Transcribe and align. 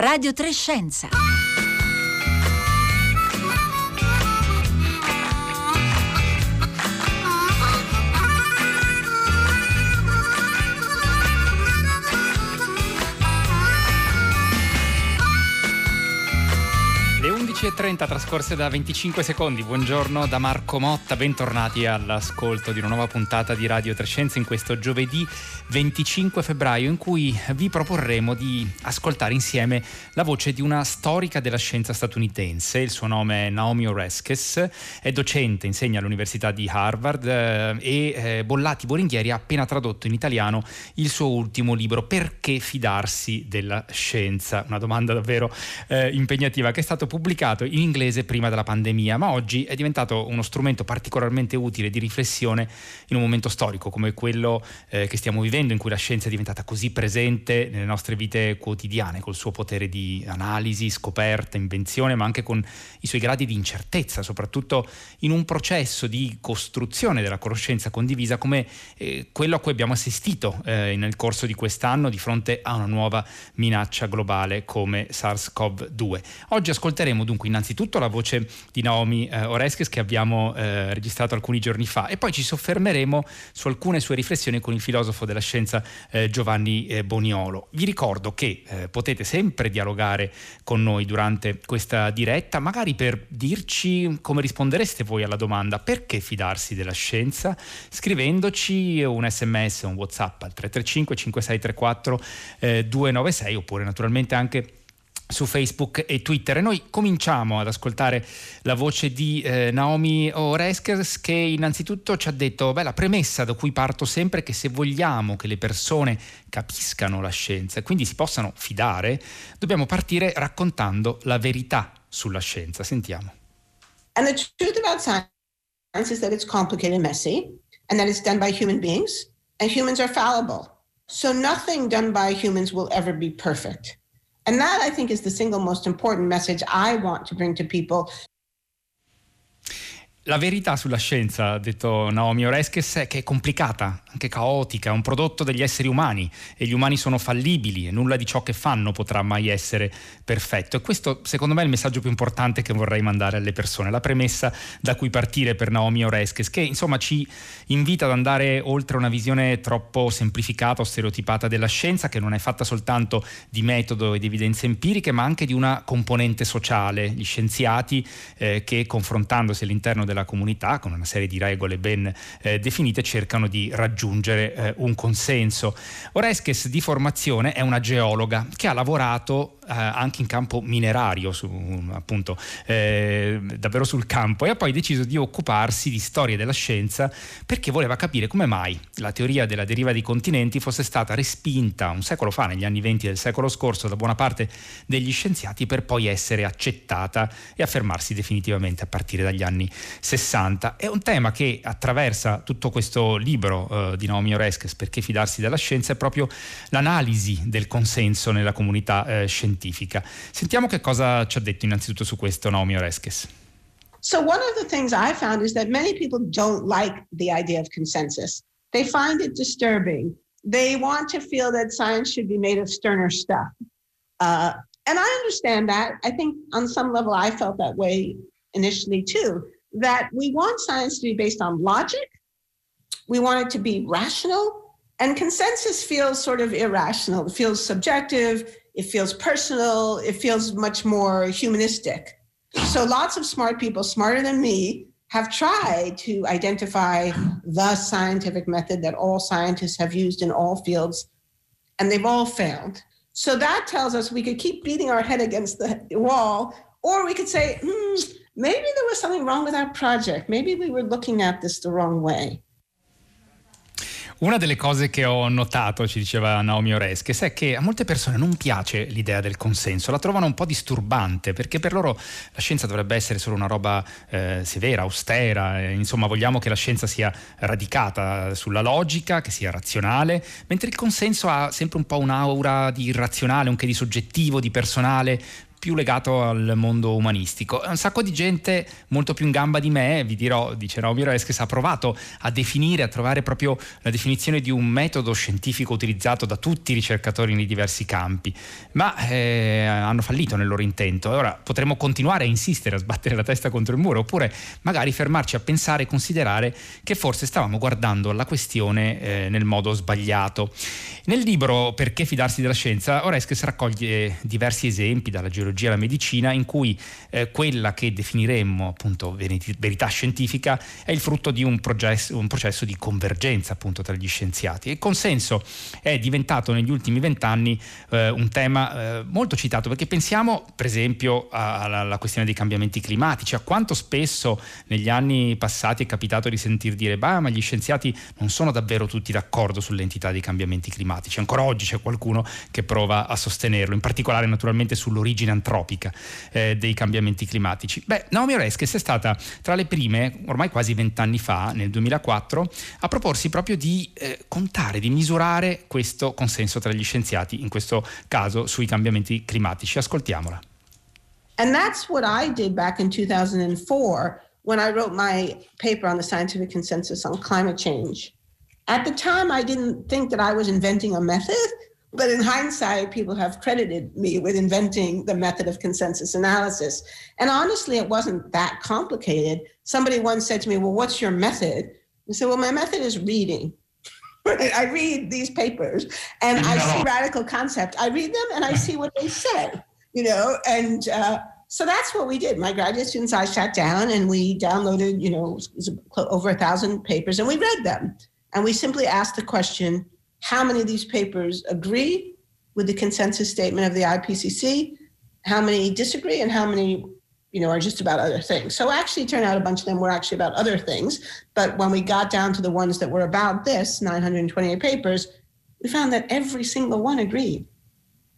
Radio 0.00 0.32
Trescenza. 0.32 1.08
Le 17.20 17.28
11.30 17.28 18.06
trascorse 18.06 18.54
da 18.54 18.68
25 18.68 19.24
secondi. 19.24 19.64
Buongiorno 19.64 20.28
da 20.28 20.38
Marco 20.38 20.78
Motta, 20.78 21.16
bentornati 21.16 21.86
all'ascolto 21.86 22.70
di 22.70 22.78
una 22.78 22.86
nuova 22.86 23.08
puntata 23.08 23.56
di 23.56 23.66
Radio 23.66 23.96
Trescenza 23.96 24.38
in 24.38 24.44
questo 24.44 24.78
giovedì 24.78 25.26
25 25.70 26.42
febbraio 26.42 26.88
in 26.88 26.96
cui 26.96 27.38
vi 27.54 27.68
proporremo 27.68 28.32
di 28.32 28.66
ascoltare 28.82 29.34
insieme 29.34 29.82
la 30.14 30.22
voce 30.22 30.54
di 30.54 30.62
una 30.62 30.82
storica 30.82 31.40
della 31.40 31.58
scienza 31.58 31.92
statunitense. 31.92 32.78
Il 32.78 32.90
suo 32.90 33.06
nome 33.06 33.48
è 33.48 33.50
Naomi 33.50 33.86
Oreskes, 33.86 34.66
è 35.02 35.12
docente, 35.12 35.66
insegna 35.66 35.98
all'Università 35.98 36.52
di 36.52 36.66
Harvard 36.72 37.26
eh, 37.26 37.76
e 37.80 38.38
eh, 38.38 38.44
Bollati 38.46 38.86
Boringhieri 38.86 39.30
ha 39.30 39.34
appena 39.34 39.66
tradotto 39.66 40.06
in 40.06 40.14
italiano 40.14 40.62
il 40.94 41.10
suo 41.10 41.28
ultimo 41.28 41.74
libro 41.74 42.04
Perché 42.04 42.60
fidarsi 42.60 43.44
della 43.46 43.84
scienza? 43.90 44.64
Una 44.68 44.78
domanda 44.78 45.12
davvero 45.12 45.52
eh, 45.88 46.08
impegnativa 46.08 46.70
che 46.70 46.80
è 46.80 46.82
stato 46.82 47.06
pubblicato 47.06 47.64
in 47.64 47.80
inglese 47.80 48.24
prima 48.24 48.48
della 48.48 48.62
pandemia, 48.62 49.18
ma 49.18 49.32
oggi 49.32 49.64
è 49.64 49.74
diventato 49.74 50.26
uno 50.28 50.40
strumento 50.40 50.84
particolarmente 50.84 51.56
utile 51.56 51.90
di 51.90 51.98
riflessione 51.98 52.66
in 53.08 53.16
un 53.16 53.22
momento 53.22 53.50
storico 53.50 53.90
come 53.90 54.14
quello 54.14 54.64
eh, 54.88 55.06
che 55.06 55.18
stiamo 55.18 55.42
vivendo, 55.42 55.56
in 55.58 55.78
cui 55.78 55.90
la 55.90 55.96
scienza 55.96 56.28
è 56.28 56.30
diventata 56.30 56.64
così 56.64 56.90
presente 56.90 57.68
nelle 57.70 57.84
nostre 57.84 58.16
vite 58.16 58.56
quotidiane, 58.58 59.20
col 59.20 59.34
suo 59.34 59.50
potere 59.50 59.88
di 59.88 60.24
analisi, 60.26 60.88
scoperta, 60.88 61.56
invenzione, 61.56 62.14
ma 62.14 62.24
anche 62.24 62.42
con 62.42 62.64
i 63.00 63.06
suoi 63.06 63.20
gradi 63.20 63.44
di 63.44 63.54
incertezza, 63.54 64.22
soprattutto 64.22 64.88
in 65.20 65.32
un 65.32 65.44
processo 65.44 66.06
di 66.06 66.38
costruzione 66.40 67.22
della 67.22 67.38
conoscenza 67.38 67.90
condivisa 67.90 68.38
come 68.38 68.66
eh, 68.96 69.28
quello 69.32 69.56
a 69.56 69.58
cui 69.58 69.72
abbiamo 69.72 69.92
assistito 69.92 70.62
eh, 70.64 70.94
nel 70.96 71.16
corso 71.16 71.46
di 71.46 71.54
quest'anno 71.54 72.08
di 72.08 72.18
fronte 72.18 72.60
a 72.62 72.74
una 72.74 72.86
nuova 72.86 73.26
minaccia 73.54 74.06
globale 74.06 74.64
come 74.64 75.08
SARS-CoV-2. 75.10 76.20
Oggi 76.50 76.70
ascolteremo 76.70 77.24
dunque 77.24 77.48
innanzitutto 77.48 77.98
la 77.98 78.08
voce 78.08 78.48
di 78.72 78.82
Naomi 78.82 79.28
eh, 79.28 79.44
Oreskes 79.44 79.88
che 79.88 80.00
abbiamo 80.00 80.54
eh, 80.54 80.94
registrato 80.94 81.34
alcuni 81.34 81.58
giorni 81.58 81.86
fa 81.86 82.06
e 82.06 82.16
poi 82.16 82.32
ci 82.32 82.42
soffermeremo 82.42 83.24
su 83.52 83.68
alcune 83.68 84.00
sue 84.00 84.14
riflessioni 84.14 84.60
con 84.60 84.74
il 84.74 84.80
filosofo 84.80 85.24
della 85.24 85.40
scienza 85.40 85.47
eh, 86.10 86.30
Giovanni 86.30 86.86
eh, 86.86 87.04
Boniolo. 87.04 87.68
Vi 87.70 87.84
ricordo 87.84 88.34
che 88.34 88.62
eh, 88.66 88.88
potete 88.88 89.24
sempre 89.24 89.70
dialogare 89.70 90.32
con 90.64 90.82
noi 90.82 91.04
durante 91.04 91.58
questa 91.64 92.10
diretta, 92.10 92.58
magari 92.58 92.94
per 92.94 93.26
dirci 93.28 94.18
come 94.20 94.40
rispondereste 94.40 95.04
voi 95.04 95.22
alla 95.22 95.36
domanda 95.36 95.78
perché 95.78 96.20
fidarsi 96.20 96.74
della 96.74 96.92
scienza, 96.92 97.56
scrivendoci 97.88 99.02
un 99.02 99.28
sms 99.28 99.82
un 99.82 99.94
whatsapp 99.94 100.42
al 100.42 100.52
335 100.52 101.16
5634 101.16 102.20
296 102.88 103.54
oppure 103.54 103.84
naturalmente 103.84 104.34
anche 104.34 104.77
su 105.28 105.44
Facebook 105.44 106.04
e 106.08 106.22
Twitter. 106.22 106.56
E 106.56 106.60
noi 106.60 106.84
cominciamo 106.88 107.60
ad 107.60 107.66
ascoltare 107.66 108.24
la 108.62 108.74
voce 108.74 109.12
di 109.12 109.42
eh, 109.42 109.70
Naomi 109.70 110.30
Oreskes 110.32 111.20
che 111.20 111.32
innanzitutto 111.32 112.16
ci 112.16 112.28
ha 112.28 112.32
detto 112.32 112.72
beh, 112.72 112.82
la 112.82 112.94
premessa 112.94 113.44
da 113.44 113.52
cui 113.52 113.70
parto 113.70 114.06
sempre 114.06 114.40
è 114.40 114.42
che 114.42 114.54
se 114.54 114.70
vogliamo 114.70 115.36
che 115.36 115.46
le 115.46 115.58
persone 115.58 116.18
capiscano 116.48 117.20
la 117.20 117.28
scienza 117.28 117.78
e 117.78 117.82
quindi 117.82 118.06
si 118.06 118.14
possano 118.14 118.52
fidare 118.56 119.20
dobbiamo 119.58 119.84
partire 119.84 120.32
raccontando 120.34 121.18
la 121.24 121.38
verità 121.38 121.92
sulla 122.08 122.40
scienza. 122.40 122.82
Sentiamo. 122.82 123.32
And 124.14 124.26
the 124.26 124.34
truth 124.56 124.78
about 124.82 125.00
science 125.00 126.10
is 126.10 126.20
that 126.20 126.32
it's 126.32 126.44
complicated 126.44 126.94
and 126.94 127.02
messy 127.02 127.60
and 127.86 128.00
that 128.00 128.08
it's 128.08 128.22
done 128.22 128.38
by 128.38 128.50
human 128.50 128.80
beings 128.80 129.30
and 129.58 129.70
humans 129.70 130.00
are 130.00 130.10
fallible. 130.10 130.76
So 131.06 131.32
nothing 131.32 131.88
done 131.88 132.12
by 132.12 132.34
humans 132.34 132.72
will 132.72 132.88
ever 132.92 133.14
be 133.14 133.30
perfect 133.30 133.97
And 134.48 134.58
that, 134.60 134.80
I 134.80 134.90
think, 134.90 135.10
is 135.10 135.20
the 135.20 135.28
single 135.28 135.60
most 135.60 135.84
important 135.84 136.26
message 136.26 136.62
I 136.66 136.96
want 136.96 137.26
to 137.26 137.34
bring 137.34 137.54
to 137.56 137.66
people. 137.66 138.10
La 140.22 140.38
verità 140.38 140.74
sulla 140.74 140.96
scienza, 140.96 141.52
ha 141.52 141.58
detto 141.58 142.08
Naomi 142.10 142.46
Oreskes, 142.46 142.96
è 142.96 143.06
che 143.06 143.18
è 143.18 143.22
complicata, 143.22 144.02
anche 144.18 144.28
caotica, 144.28 144.90
è 144.90 144.92
un 144.92 145.00
prodotto 145.00 145.44
degli 145.44 145.62
esseri 145.62 145.86
umani 145.86 146.28
e 146.56 146.66
gli 146.66 146.72
umani 146.72 146.96
sono 146.96 147.18
fallibili 147.18 147.86
e 147.86 147.92
nulla 147.92 148.16
di 148.16 148.26
ciò 148.26 148.42
che 148.42 148.52
fanno 148.52 148.90
potrà 148.90 149.22
mai 149.22 149.48
essere 149.48 149.92
perfetto. 150.24 150.76
E 150.76 150.80
questo 150.80 151.20
secondo 151.22 151.54
me 151.54 151.60
è 151.60 151.64
il 151.64 151.70
messaggio 151.70 152.00
più 152.00 152.10
importante 152.10 152.62
che 152.62 152.72
vorrei 152.72 153.00
mandare 153.00 153.36
alle 153.36 153.52
persone, 153.52 153.90
la 153.90 154.00
premessa 154.00 154.52
da 154.80 154.96
cui 154.96 155.08
partire 155.08 155.54
per 155.54 155.70
Naomi 155.70 156.04
Oreskes, 156.04 156.50
che 156.50 156.60
insomma 156.60 156.96
ci 156.98 157.26
invita 157.66 158.06
ad 158.06 158.10
andare 158.10 158.60
oltre 158.60 158.96
una 158.96 159.08
visione 159.08 159.60
troppo 159.60 160.10
semplificata 160.10 160.82
o 160.82 160.84
stereotipata 160.84 161.46
della 161.46 161.68
scienza, 161.68 162.08
che 162.08 162.18
non 162.18 162.34
è 162.34 162.38
fatta 162.38 162.64
soltanto 162.64 163.24
di 163.48 163.62
metodo 163.62 164.14
e 164.14 164.18
di 164.18 164.26
evidenze 164.26 164.66
empiriche, 164.66 165.12
ma 165.12 165.22
anche 165.22 165.46
di 165.46 165.52
una 165.52 165.82
componente 165.84 166.44
sociale. 166.44 167.08
Gli 167.10 167.24
scienziati 167.24 168.04
eh, 168.36 168.64
che 168.64 168.84
confrontandosi 168.86 169.62
all'interno 169.62 170.04
della 170.04 170.24
comunità 170.24 170.80
con 170.80 170.92
una 170.92 171.04
serie 171.04 171.28
di 171.28 171.38
regole 171.38 171.78
ben 171.78 172.12
eh, 172.42 172.58
definite 172.58 173.02
cercano 173.02 173.46
di 173.46 173.70
raggiungere 173.72 174.06
eh, 174.54 174.74
un 174.78 174.94
consenso. 174.94 175.74
Oreskes 176.12 176.68
di 176.68 176.80
formazione 176.80 177.52
è 177.52 177.60
una 177.60 177.80
geologa 177.80 178.46
che 178.54 178.66
ha 178.66 178.72
lavorato 178.72 179.58
eh, 179.68 179.72
anche 179.74 180.22
in 180.22 180.26
campo 180.26 180.60
minerario, 180.60 181.32
su, 181.32 181.48
appunto 181.92 182.36
eh, 182.66 183.38
davvero 183.58 183.84
sul 183.84 184.06
campo, 184.06 184.46
e 184.46 184.50
ha 184.50 184.56
poi 184.56 184.72
deciso 184.72 185.04
di 185.04 185.16
occuparsi 185.16 185.90
di 185.90 185.98
storia 185.98 186.36
della 186.36 186.52
scienza 186.52 187.12
perché 187.44 187.70
voleva 187.70 187.96
capire 187.96 188.26
come 188.26 188.46
mai 188.46 188.78
la 188.94 189.12
teoria 189.12 189.46
della 189.46 189.64
deriva 189.64 189.92
dei 189.92 190.02
continenti 190.02 190.58
fosse 190.60 190.82
stata 190.82 191.14
respinta 191.14 191.90
un 191.90 192.02
secolo 192.02 192.30
fa, 192.30 192.46
negli 192.46 192.64
anni 192.64 192.80
venti 192.80 193.06
del 193.06 193.18
secolo 193.18 193.48
scorso, 193.48 193.88
da 193.88 193.96
buona 193.96 194.14
parte 194.14 194.48
degli 194.86 195.12
scienziati 195.12 195.66
per 195.66 195.84
poi 195.84 196.06
essere 196.06 196.44
accettata 196.44 197.30
e 197.54 197.62
affermarsi 197.62 198.14
definitivamente 198.14 198.82
a 198.84 198.86
partire 198.86 199.22
dagli 199.22 199.42
anni 199.42 199.70
60. 200.00 200.76
È 200.76 200.86
un 200.86 201.02
tema 201.02 201.30
che 201.30 201.60
attraversa 201.62 202.38
tutto 202.38 202.70
questo 202.70 203.16
libro 203.16 203.87
di 203.96 204.06
Naomi 204.06 204.34
Oreskes, 204.34 204.74
perché 204.74 205.00
fidarsi 205.00 205.40
della 205.40 205.56
scienza, 205.56 205.92
è 205.92 205.96
proprio 205.96 206.28
l'analisi 206.70 207.42
del 207.46 207.66
consenso 207.66 208.32
nella 208.32 208.52
comunità 208.52 209.22
eh, 209.22 209.26
scientifica. 209.26 210.02
Sentiamo 210.30 210.66
che 210.66 210.80
cosa 210.80 211.26
ci 211.26 211.38
ha 211.38 211.40
detto 211.40 211.64
innanzitutto 211.64 212.04
su 212.04 212.16
questo 212.16 212.50
Naomi 212.50 212.76
Oreskes. 212.76 213.28
So 214.00 214.20
one 214.20 214.38
of 214.38 214.54
the 214.60 214.64
things 214.64 214.92
I 214.92 215.12
found 215.12 215.42
is 215.42 215.52
that 215.54 215.68
many 215.68 215.92
people 215.92 216.20
don't 216.20 216.66
like 216.66 216.94
the 217.12 217.30
idea 217.30 217.60
of 217.60 217.68
consensus. 217.70 218.42
They 218.72 218.84
find 218.84 219.20
it 219.20 219.34
disturbing. 219.34 220.14
They 220.44 220.76
want 220.76 221.08
to 221.10 221.20
feel 221.20 221.50
that 221.52 221.72
science 221.72 222.12
should 222.12 222.28
be 222.28 222.38
made 222.38 222.58
of 222.58 222.68
sterner 222.68 223.10
stuff. 223.10 223.48
Uh, 224.20 224.52
and 224.86 224.98
I 224.98 225.20
understand 225.20 225.68
that. 225.68 225.94
I 226.04 226.10
think 226.12 226.36
on 226.52 226.68
some 226.68 226.92
level 226.92 227.12
I 227.12 227.30
felt 227.30 227.58
that 227.58 227.76
way 227.76 228.16
initially 228.54 229.02
too, 229.02 229.44
that 229.74 230.08
we 230.12 230.32
want 230.32 230.60
science 230.60 230.98
to 231.00 231.02
be 231.02 231.14
based 231.14 231.42
on 231.42 231.62
logic. 231.62 232.08
We 233.08 233.18
want 233.18 233.46
it 233.46 233.50
to 233.50 233.58
be 233.58 233.84
rational. 233.86 234.76
And 235.00 235.16
consensus 235.16 235.82
feels 235.82 236.22
sort 236.22 236.40
of 236.40 236.52
irrational. 236.52 237.26
It 237.26 237.32
feels 237.32 237.64
subjective. 237.64 238.56
It 238.74 238.84
feels 238.84 239.12
personal. 239.12 239.98
It 239.98 240.16
feels 240.16 240.54
much 240.54 240.84
more 240.84 241.26
humanistic. 241.26 242.14
So 242.66 242.84
lots 242.84 243.16
of 243.16 243.26
smart 243.26 243.58
people, 243.58 243.82
smarter 243.82 244.22
than 244.22 244.40
me, 244.40 244.88
have 245.08 245.32
tried 245.32 245.96
to 245.98 246.26
identify 246.26 247.10
the 247.44 247.74
scientific 247.74 248.46
method 248.46 248.82
that 248.82 248.94
all 248.94 249.18
scientists 249.18 249.78
have 249.78 249.94
used 249.94 250.22
in 250.22 250.30
all 250.30 250.62
fields, 250.64 251.08
and 251.78 251.90
they've 251.90 252.04
all 252.04 252.26
failed. 252.26 252.82
So 253.14 253.36
that 253.36 253.66
tells 253.66 253.94
us 253.94 254.12
we 254.12 254.22
could 254.22 254.38
keep 254.38 254.64
beating 254.64 254.90
our 254.90 255.02
head 255.02 255.20
against 255.20 255.58
the 255.58 255.86
wall, 255.92 256.54
or 256.82 257.06
we 257.06 257.14
could 257.14 257.28
say, 257.28 257.58
hmm, 257.62 258.00
maybe 258.36 258.66
there 258.74 258.84
was 258.88 259.00
something 259.00 259.24
wrong 259.24 259.44
with 259.44 259.54
our 259.54 259.70
project. 259.70 260.28
Maybe 260.28 260.54
we 260.54 260.70
were 260.70 260.82
looking 260.82 261.22
at 261.22 261.40
this 261.40 261.60
the 261.60 261.70
wrong 261.70 262.02
way. 262.02 262.42
Una 264.20 264.36
delle 264.36 264.56
cose 264.56 264.90
che 264.90 265.04
ho 265.04 265.28
notato, 265.28 265.86
ci 265.86 266.00
diceva 266.00 266.42
Naomi 266.42 266.74
Oreskes, 266.74 267.20
è 267.20 267.32
che 267.32 267.54
a 267.54 267.60
molte 267.60 267.84
persone 267.84 268.16
non 268.16 268.36
piace 268.36 268.82
l'idea 268.82 269.20
del 269.20 269.36
consenso, 269.36 269.92
la 269.92 270.00
trovano 270.00 270.26
un 270.26 270.34
po' 270.34 270.44
disturbante, 270.44 271.32
perché 271.32 271.60
per 271.60 271.72
loro 271.72 271.96
la 272.32 272.40
scienza 272.40 272.66
dovrebbe 272.66 272.96
essere 272.96 273.20
solo 273.20 273.36
una 273.36 273.46
roba 273.46 273.84
eh, 274.08 274.40
severa, 274.42 274.82
austera, 274.82 275.60
eh, 275.60 275.70
insomma 275.70 276.08
vogliamo 276.08 276.40
che 276.40 276.48
la 276.48 276.56
scienza 276.56 276.88
sia 276.88 277.14
radicata 277.36 278.34
sulla 278.34 278.60
logica, 278.60 279.20
che 279.20 279.30
sia 279.30 279.52
razionale, 279.52 280.24
mentre 280.48 280.66
il 280.66 280.74
consenso 280.74 281.28
ha 281.28 281.52
sempre 281.52 281.78
un 281.78 281.84
po' 281.84 282.00
un'aura 282.00 282.72
di 282.72 282.86
irrazionale, 282.86 283.50
un 283.50 283.54
che 283.54 283.66
di 283.66 283.74
soggettivo, 283.74 284.40
di 284.40 284.50
personale, 284.50 285.22
più 285.58 285.74
legato 285.74 286.22
al 286.22 286.52
mondo 286.54 286.94
umanistico. 286.94 287.62
Un 287.66 287.76
sacco 287.76 288.02
di 288.02 288.12
gente 288.12 288.66
molto 288.88 289.14
più 289.14 289.26
in 289.26 289.30
gamba 289.32 289.58
di 289.58 289.70
me, 289.70 290.04
vi 290.04 290.16
dirò, 290.16 290.54
dice 290.54 290.80
Naomi 290.80 291.02
Oreskes, 291.02 291.40
ha 291.40 291.46
provato 291.46 291.96
a 292.20 292.30
definire, 292.30 292.82
a 292.82 292.88
trovare 292.88 293.22
proprio 293.22 293.58
la 293.82 293.90
definizione 293.90 294.40
di 294.40 294.50
un 294.50 294.66
metodo 294.66 295.12
scientifico 295.12 295.72
utilizzato 295.72 296.26
da 296.26 296.36
tutti 296.36 296.72
i 296.72 296.74
ricercatori 296.74 297.34
nei 297.34 297.46
diversi 297.46 297.84
campi, 297.84 298.32
ma 298.72 298.96
eh, 299.08 299.66
hanno 299.66 300.02
fallito 300.02 300.36
nel 300.36 300.46
loro 300.46 300.62
intento. 300.62 301.10
Ora 301.10 301.38
potremmo 301.42 301.76
continuare 301.76 302.24
a 302.24 302.26
insistere, 302.26 302.76
a 302.76 302.78
sbattere 302.78 303.14
la 303.14 303.24
testa 303.24 303.50
contro 303.50 303.74
il 303.74 303.80
muro, 303.80 304.00
oppure 304.00 304.32
magari 304.62 304.92
fermarci 304.92 305.36
a 305.36 305.40
pensare 305.40 305.82
e 305.82 305.86
considerare 305.86 306.54
che 306.84 306.94
forse 306.94 307.26
stavamo 307.26 307.58
guardando 307.58 308.12
la 308.12 308.24
questione 308.24 309.00
eh, 309.00 309.28
nel 309.28 309.44
modo 309.44 309.72
sbagliato. 309.72 310.52
Nel 311.06 311.20
libro 311.20 311.72
Perché 311.72 312.04
fidarsi 312.04 312.40
della 312.40 312.54
scienza, 312.54 313.04
Oreskes 313.04 313.42
raccoglie 313.42 314.18
diversi 314.22 314.66
esempi 314.66 315.10
dalla 315.10 315.28
geologia 315.28 315.47
alla 315.66 315.76
medicina 315.76 316.32
in 316.32 316.44
cui 316.44 316.78
eh, 317.10 317.30
quella 317.30 317.74
che 317.74 317.92
definiremmo 317.92 318.68
appunto 318.68 319.14
verità 319.14 319.86
scientifica 319.86 320.60
è 320.84 320.92
il 320.92 321.00
frutto 321.00 321.30
di 321.30 321.42
un 321.42 321.60
processo, 321.60 322.16
un 322.16 322.26
processo 322.26 322.64
di 322.64 322.76
convergenza 322.76 323.52
appunto 323.52 323.82
tra 323.82 323.94
gli 323.94 324.08
scienziati. 324.08 324.70
Il 324.70 324.78
consenso 324.78 325.42
è 325.82 325.98
diventato 325.98 326.52
negli 326.52 326.70
ultimi 326.70 327.00
vent'anni 327.00 327.60
eh, 327.90 328.08
un 328.10 328.28
tema 328.28 328.98
eh, 328.98 329.04
molto 329.06 329.36
citato 329.36 329.68
perché 329.68 329.86
pensiamo 329.86 330.46
per 330.54 330.66
esempio 330.66 331.28
alla, 331.30 331.80
alla 331.80 331.98
questione 331.98 332.26
dei 332.26 332.34
cambiamenti 332.34 332.80
climatici, 332.80 333.34
a 333.34 333.40
quanto 333.40 333.74
spesso 333.74 334.40
negli 334.66 334.88
anni 334.88 335.36
passati 335.36 335.84
è 335.84 335.86
capitato 335.86 336.28
di 336.28 336.36
sentir 336.36 336.74
dire 336.74 336.98
bah 336.98 337.20
ma 337.20 337.28
gli 337.28 337.40
scienziati 337.40 337.96
non 338.18 338.28
sono 338.28 338.50
davvero 338.50 338.86
tutti 338.86 339.12
d'accordo 339.12 339.60
sull'entità 339.60 340.12
dei 340.12 340.20
cambiamenti 340.20 340.70
climatici, 340.70 341.18
ancora 341.18 341.42
oggi 341.42 341.64
c'è 341.64 341.80
qualcuno 341.80 342.24
che 342.50 342.62
prova 342.62 343.06
a 343.06 343.16
sostenerlo, 343.16 343.74
in 343.74 343.80
particolare 343.80 344.26
naturalmente 344.26 344.74
sull'origine 344.74 345.30
antropica 345.38 345.92
eh, 346.32 346.56
dei 346.56 346.74
cambiamenti 346.74 347.26
climatici. 347.26 347.82
Beh, 347.86 348.06
Naomi 348.10 348.34
Oreskes 348.34 348.74
è 348.74 348.78
stata 348.78 349.16
tra 349.42 349.54
le 349.54 349.64
prime, 349.64 350.20
ormai 350.26 350.50
quasi 350.50 350.74
vent'anni 350.74 351.18
fa, 351.18 351.52
nel 351.54 351.70
2004, 351.70 352.50
a 352.80 352.88
proporsi 352.88 353.28
proprio 353.30 353.56
di 353.56 353.90
eh, 353.94 354.24
contare, 354.28 354.80
di 354.80 354.90
misurare 354.90 355.64
questo 355.66 356.12
consenso 356.14 356.60
tra 356.60 356.72
gli 356.72 356.84
scienziati, 356.84 357.40
in 357.40 357.48
questo 357.48 357.84
caso 358.08 358.46
sui 358.46 358.66
cambiamenti 358.66 359.24
climatici. 359.24 359.78
Ascoltiamola. 359.78 360.40
And 361.36 361.54
that's 361.54 361.88
what 361.88 362.04
I 362.04 362.32
did 362.32 362.52
back 362.52 362.80
in 362.80 362.90
2004 362.90 364.22
when 364.42 364.58
I 364.58 364.70
wrote 364.70 364.92
my 364.92 365.36
paper 365.58 365.86
on 365.86 365.96
the 365.96 366.02
scientific 366.02 366.50
consensus 366.50 367.04
on 367.04 367.18
climate 367.20 367.56
change. 367.56 368.12
At 368.66 368.84
the 368.84 368.90
time, 368.90 369.30
I 369.30 369.42
didn't 369.42 369.88
think 369.88 370.10
that 370.10 370.20
I 370.20 370.32
was 370.34 370.48
inventing 370.48 370.96
a 370.96 371.00
method, 371.00 371.36
but 371.92 372.10
in 372.10 372.20
hindsight, 372.20 372.90
people 372.90 373.14
have 373.14 373.40
credited 373.40 373.96
me 373.96 374.18
with 374.18 374.36
inventing 374.36 375.06
the 375.06 375.14
method 375.14 375.48
of 375.48 375.58
consensus 375.58 376.14
analysis. 376.14 376.82
And 377.18 377.30
honestly, 377.30 377.78
it 377.78 377.88
wasn't 377.88 378.30
that 378.32 378.60
complicated. 378.62 379.40
Somebody 379.64 379.98
once 379.98 380.26
said 380.26 380.42
to 380.42 380.48
me, 380.48 380.58
Well, 380.58 380.72
what's 380.72 381.00
your 381.00 381.10
method? 381.10 381.70
I 382.08 382.12
said, 382.12 382.28
Well, 382.28 382.36
my 382.36 382.52
method 382.52 382.80
is 382.80 382.98
reading. 382.98 383.54
I 384.26 384.68
read 384.70 385.10
these 385.10 385.30
papers 385.30 385.86
and 386.20 386.42
no. 386.42 386.48
I 386.48 386.58
see 386.58 386.82
radical 386.82 387.24
concept. 387.24 387.76
I 387.78 387.88
read 387.88 388.12
them 388.14 388.26
and 388.34 388.44
I 388.44 388.52
see 388.52 388.76
what 388.76 388.92
they 389.00 389.08
say, 389.08 389.50
you 389.94 390.02
know, 390.02 390.36
and 390.46 390.86
uh, 390.88 391.20
so 391.48 391.64
that's 391.64 391.94
what 391.94 392.06
we 392.06 392.18
did. 392.18 392.36
My 392.36 392.52
graduate 392.52 392.86
students, 392.86 393.14
I 393.14 393.24
sat 393.24 393.54
down 393.54 393.90
and 393.90 394.08
we 394.08 394.38
downloaded, 394.38 395.00
you 395.00 395.10
know, 395.10 395.38
over 395.96 396.28
a 396.28 396.34
thousand 396.34 396.82
papers 396.84 397.18
and 397.18 397.26
we 397.26 397.38
read 397.38 397.64
them. 397.64 397.96
And 398.34 398.44
we 398.44 398.52
simply 398.52 398.86
asked 398.86 399.16
the 399.16 399.22
question 399.22 399.86
how 400.20 400.44
many 400.44 400.60
of 400.60 400.66
these 400.66 400.84
papers 400.84 401.44
agree 401.48 402.14
with 402.54 402.66
the 402.66 402.74
consensus 402.74 403.30
statement 403.30 403.66
of 403.66 403.74
the 403.74 403.82
IPCC, 403.82 404.76
how 405.22 405.40
many 405.40 405.72
disagree, 405.72 406.20
and 406.20 406.30
how 406.30 406.46
many 406.46 406.84
you 407.32 407.40
know, 407.40 407.50
are 407.50 407.60
just 407.60 407.80
about 407.80 408.00
other 408.00 408.20
things. 408.20 408.56
So 408.56 408.70
actually, 408.70 409.04
turned 409.06 409.24
out 409.24 409.36
a 409.36 409.40
bunch 409.40 409.60
of 409.60 409.66
them 409.66 409.78
were 409.78 409.90
actually 409.90 410.16
about 410.16 410.32
other 410.34 410.56
things. 410.56 411.24
But 411.34 411.58
when 411.58 411.70
we 411.70 411.80
got 411.80 412.10
down 412.10 412.32
to 412.34 412.42
the 412.42 412.50
ones 412.50 412.78
that 412.78 412.90
were 412.90 413.02
about 413.02 413.44
this, 413.44 413.82
928 413.82 414.60
papers, 414.60 415.08
we 415.62 415.68
found 415.68 415.92
that 415.92 416.06
every 416.10 416.44
single 416.44 416.82
one 416.82 417.00
agreed. 417.00 417.46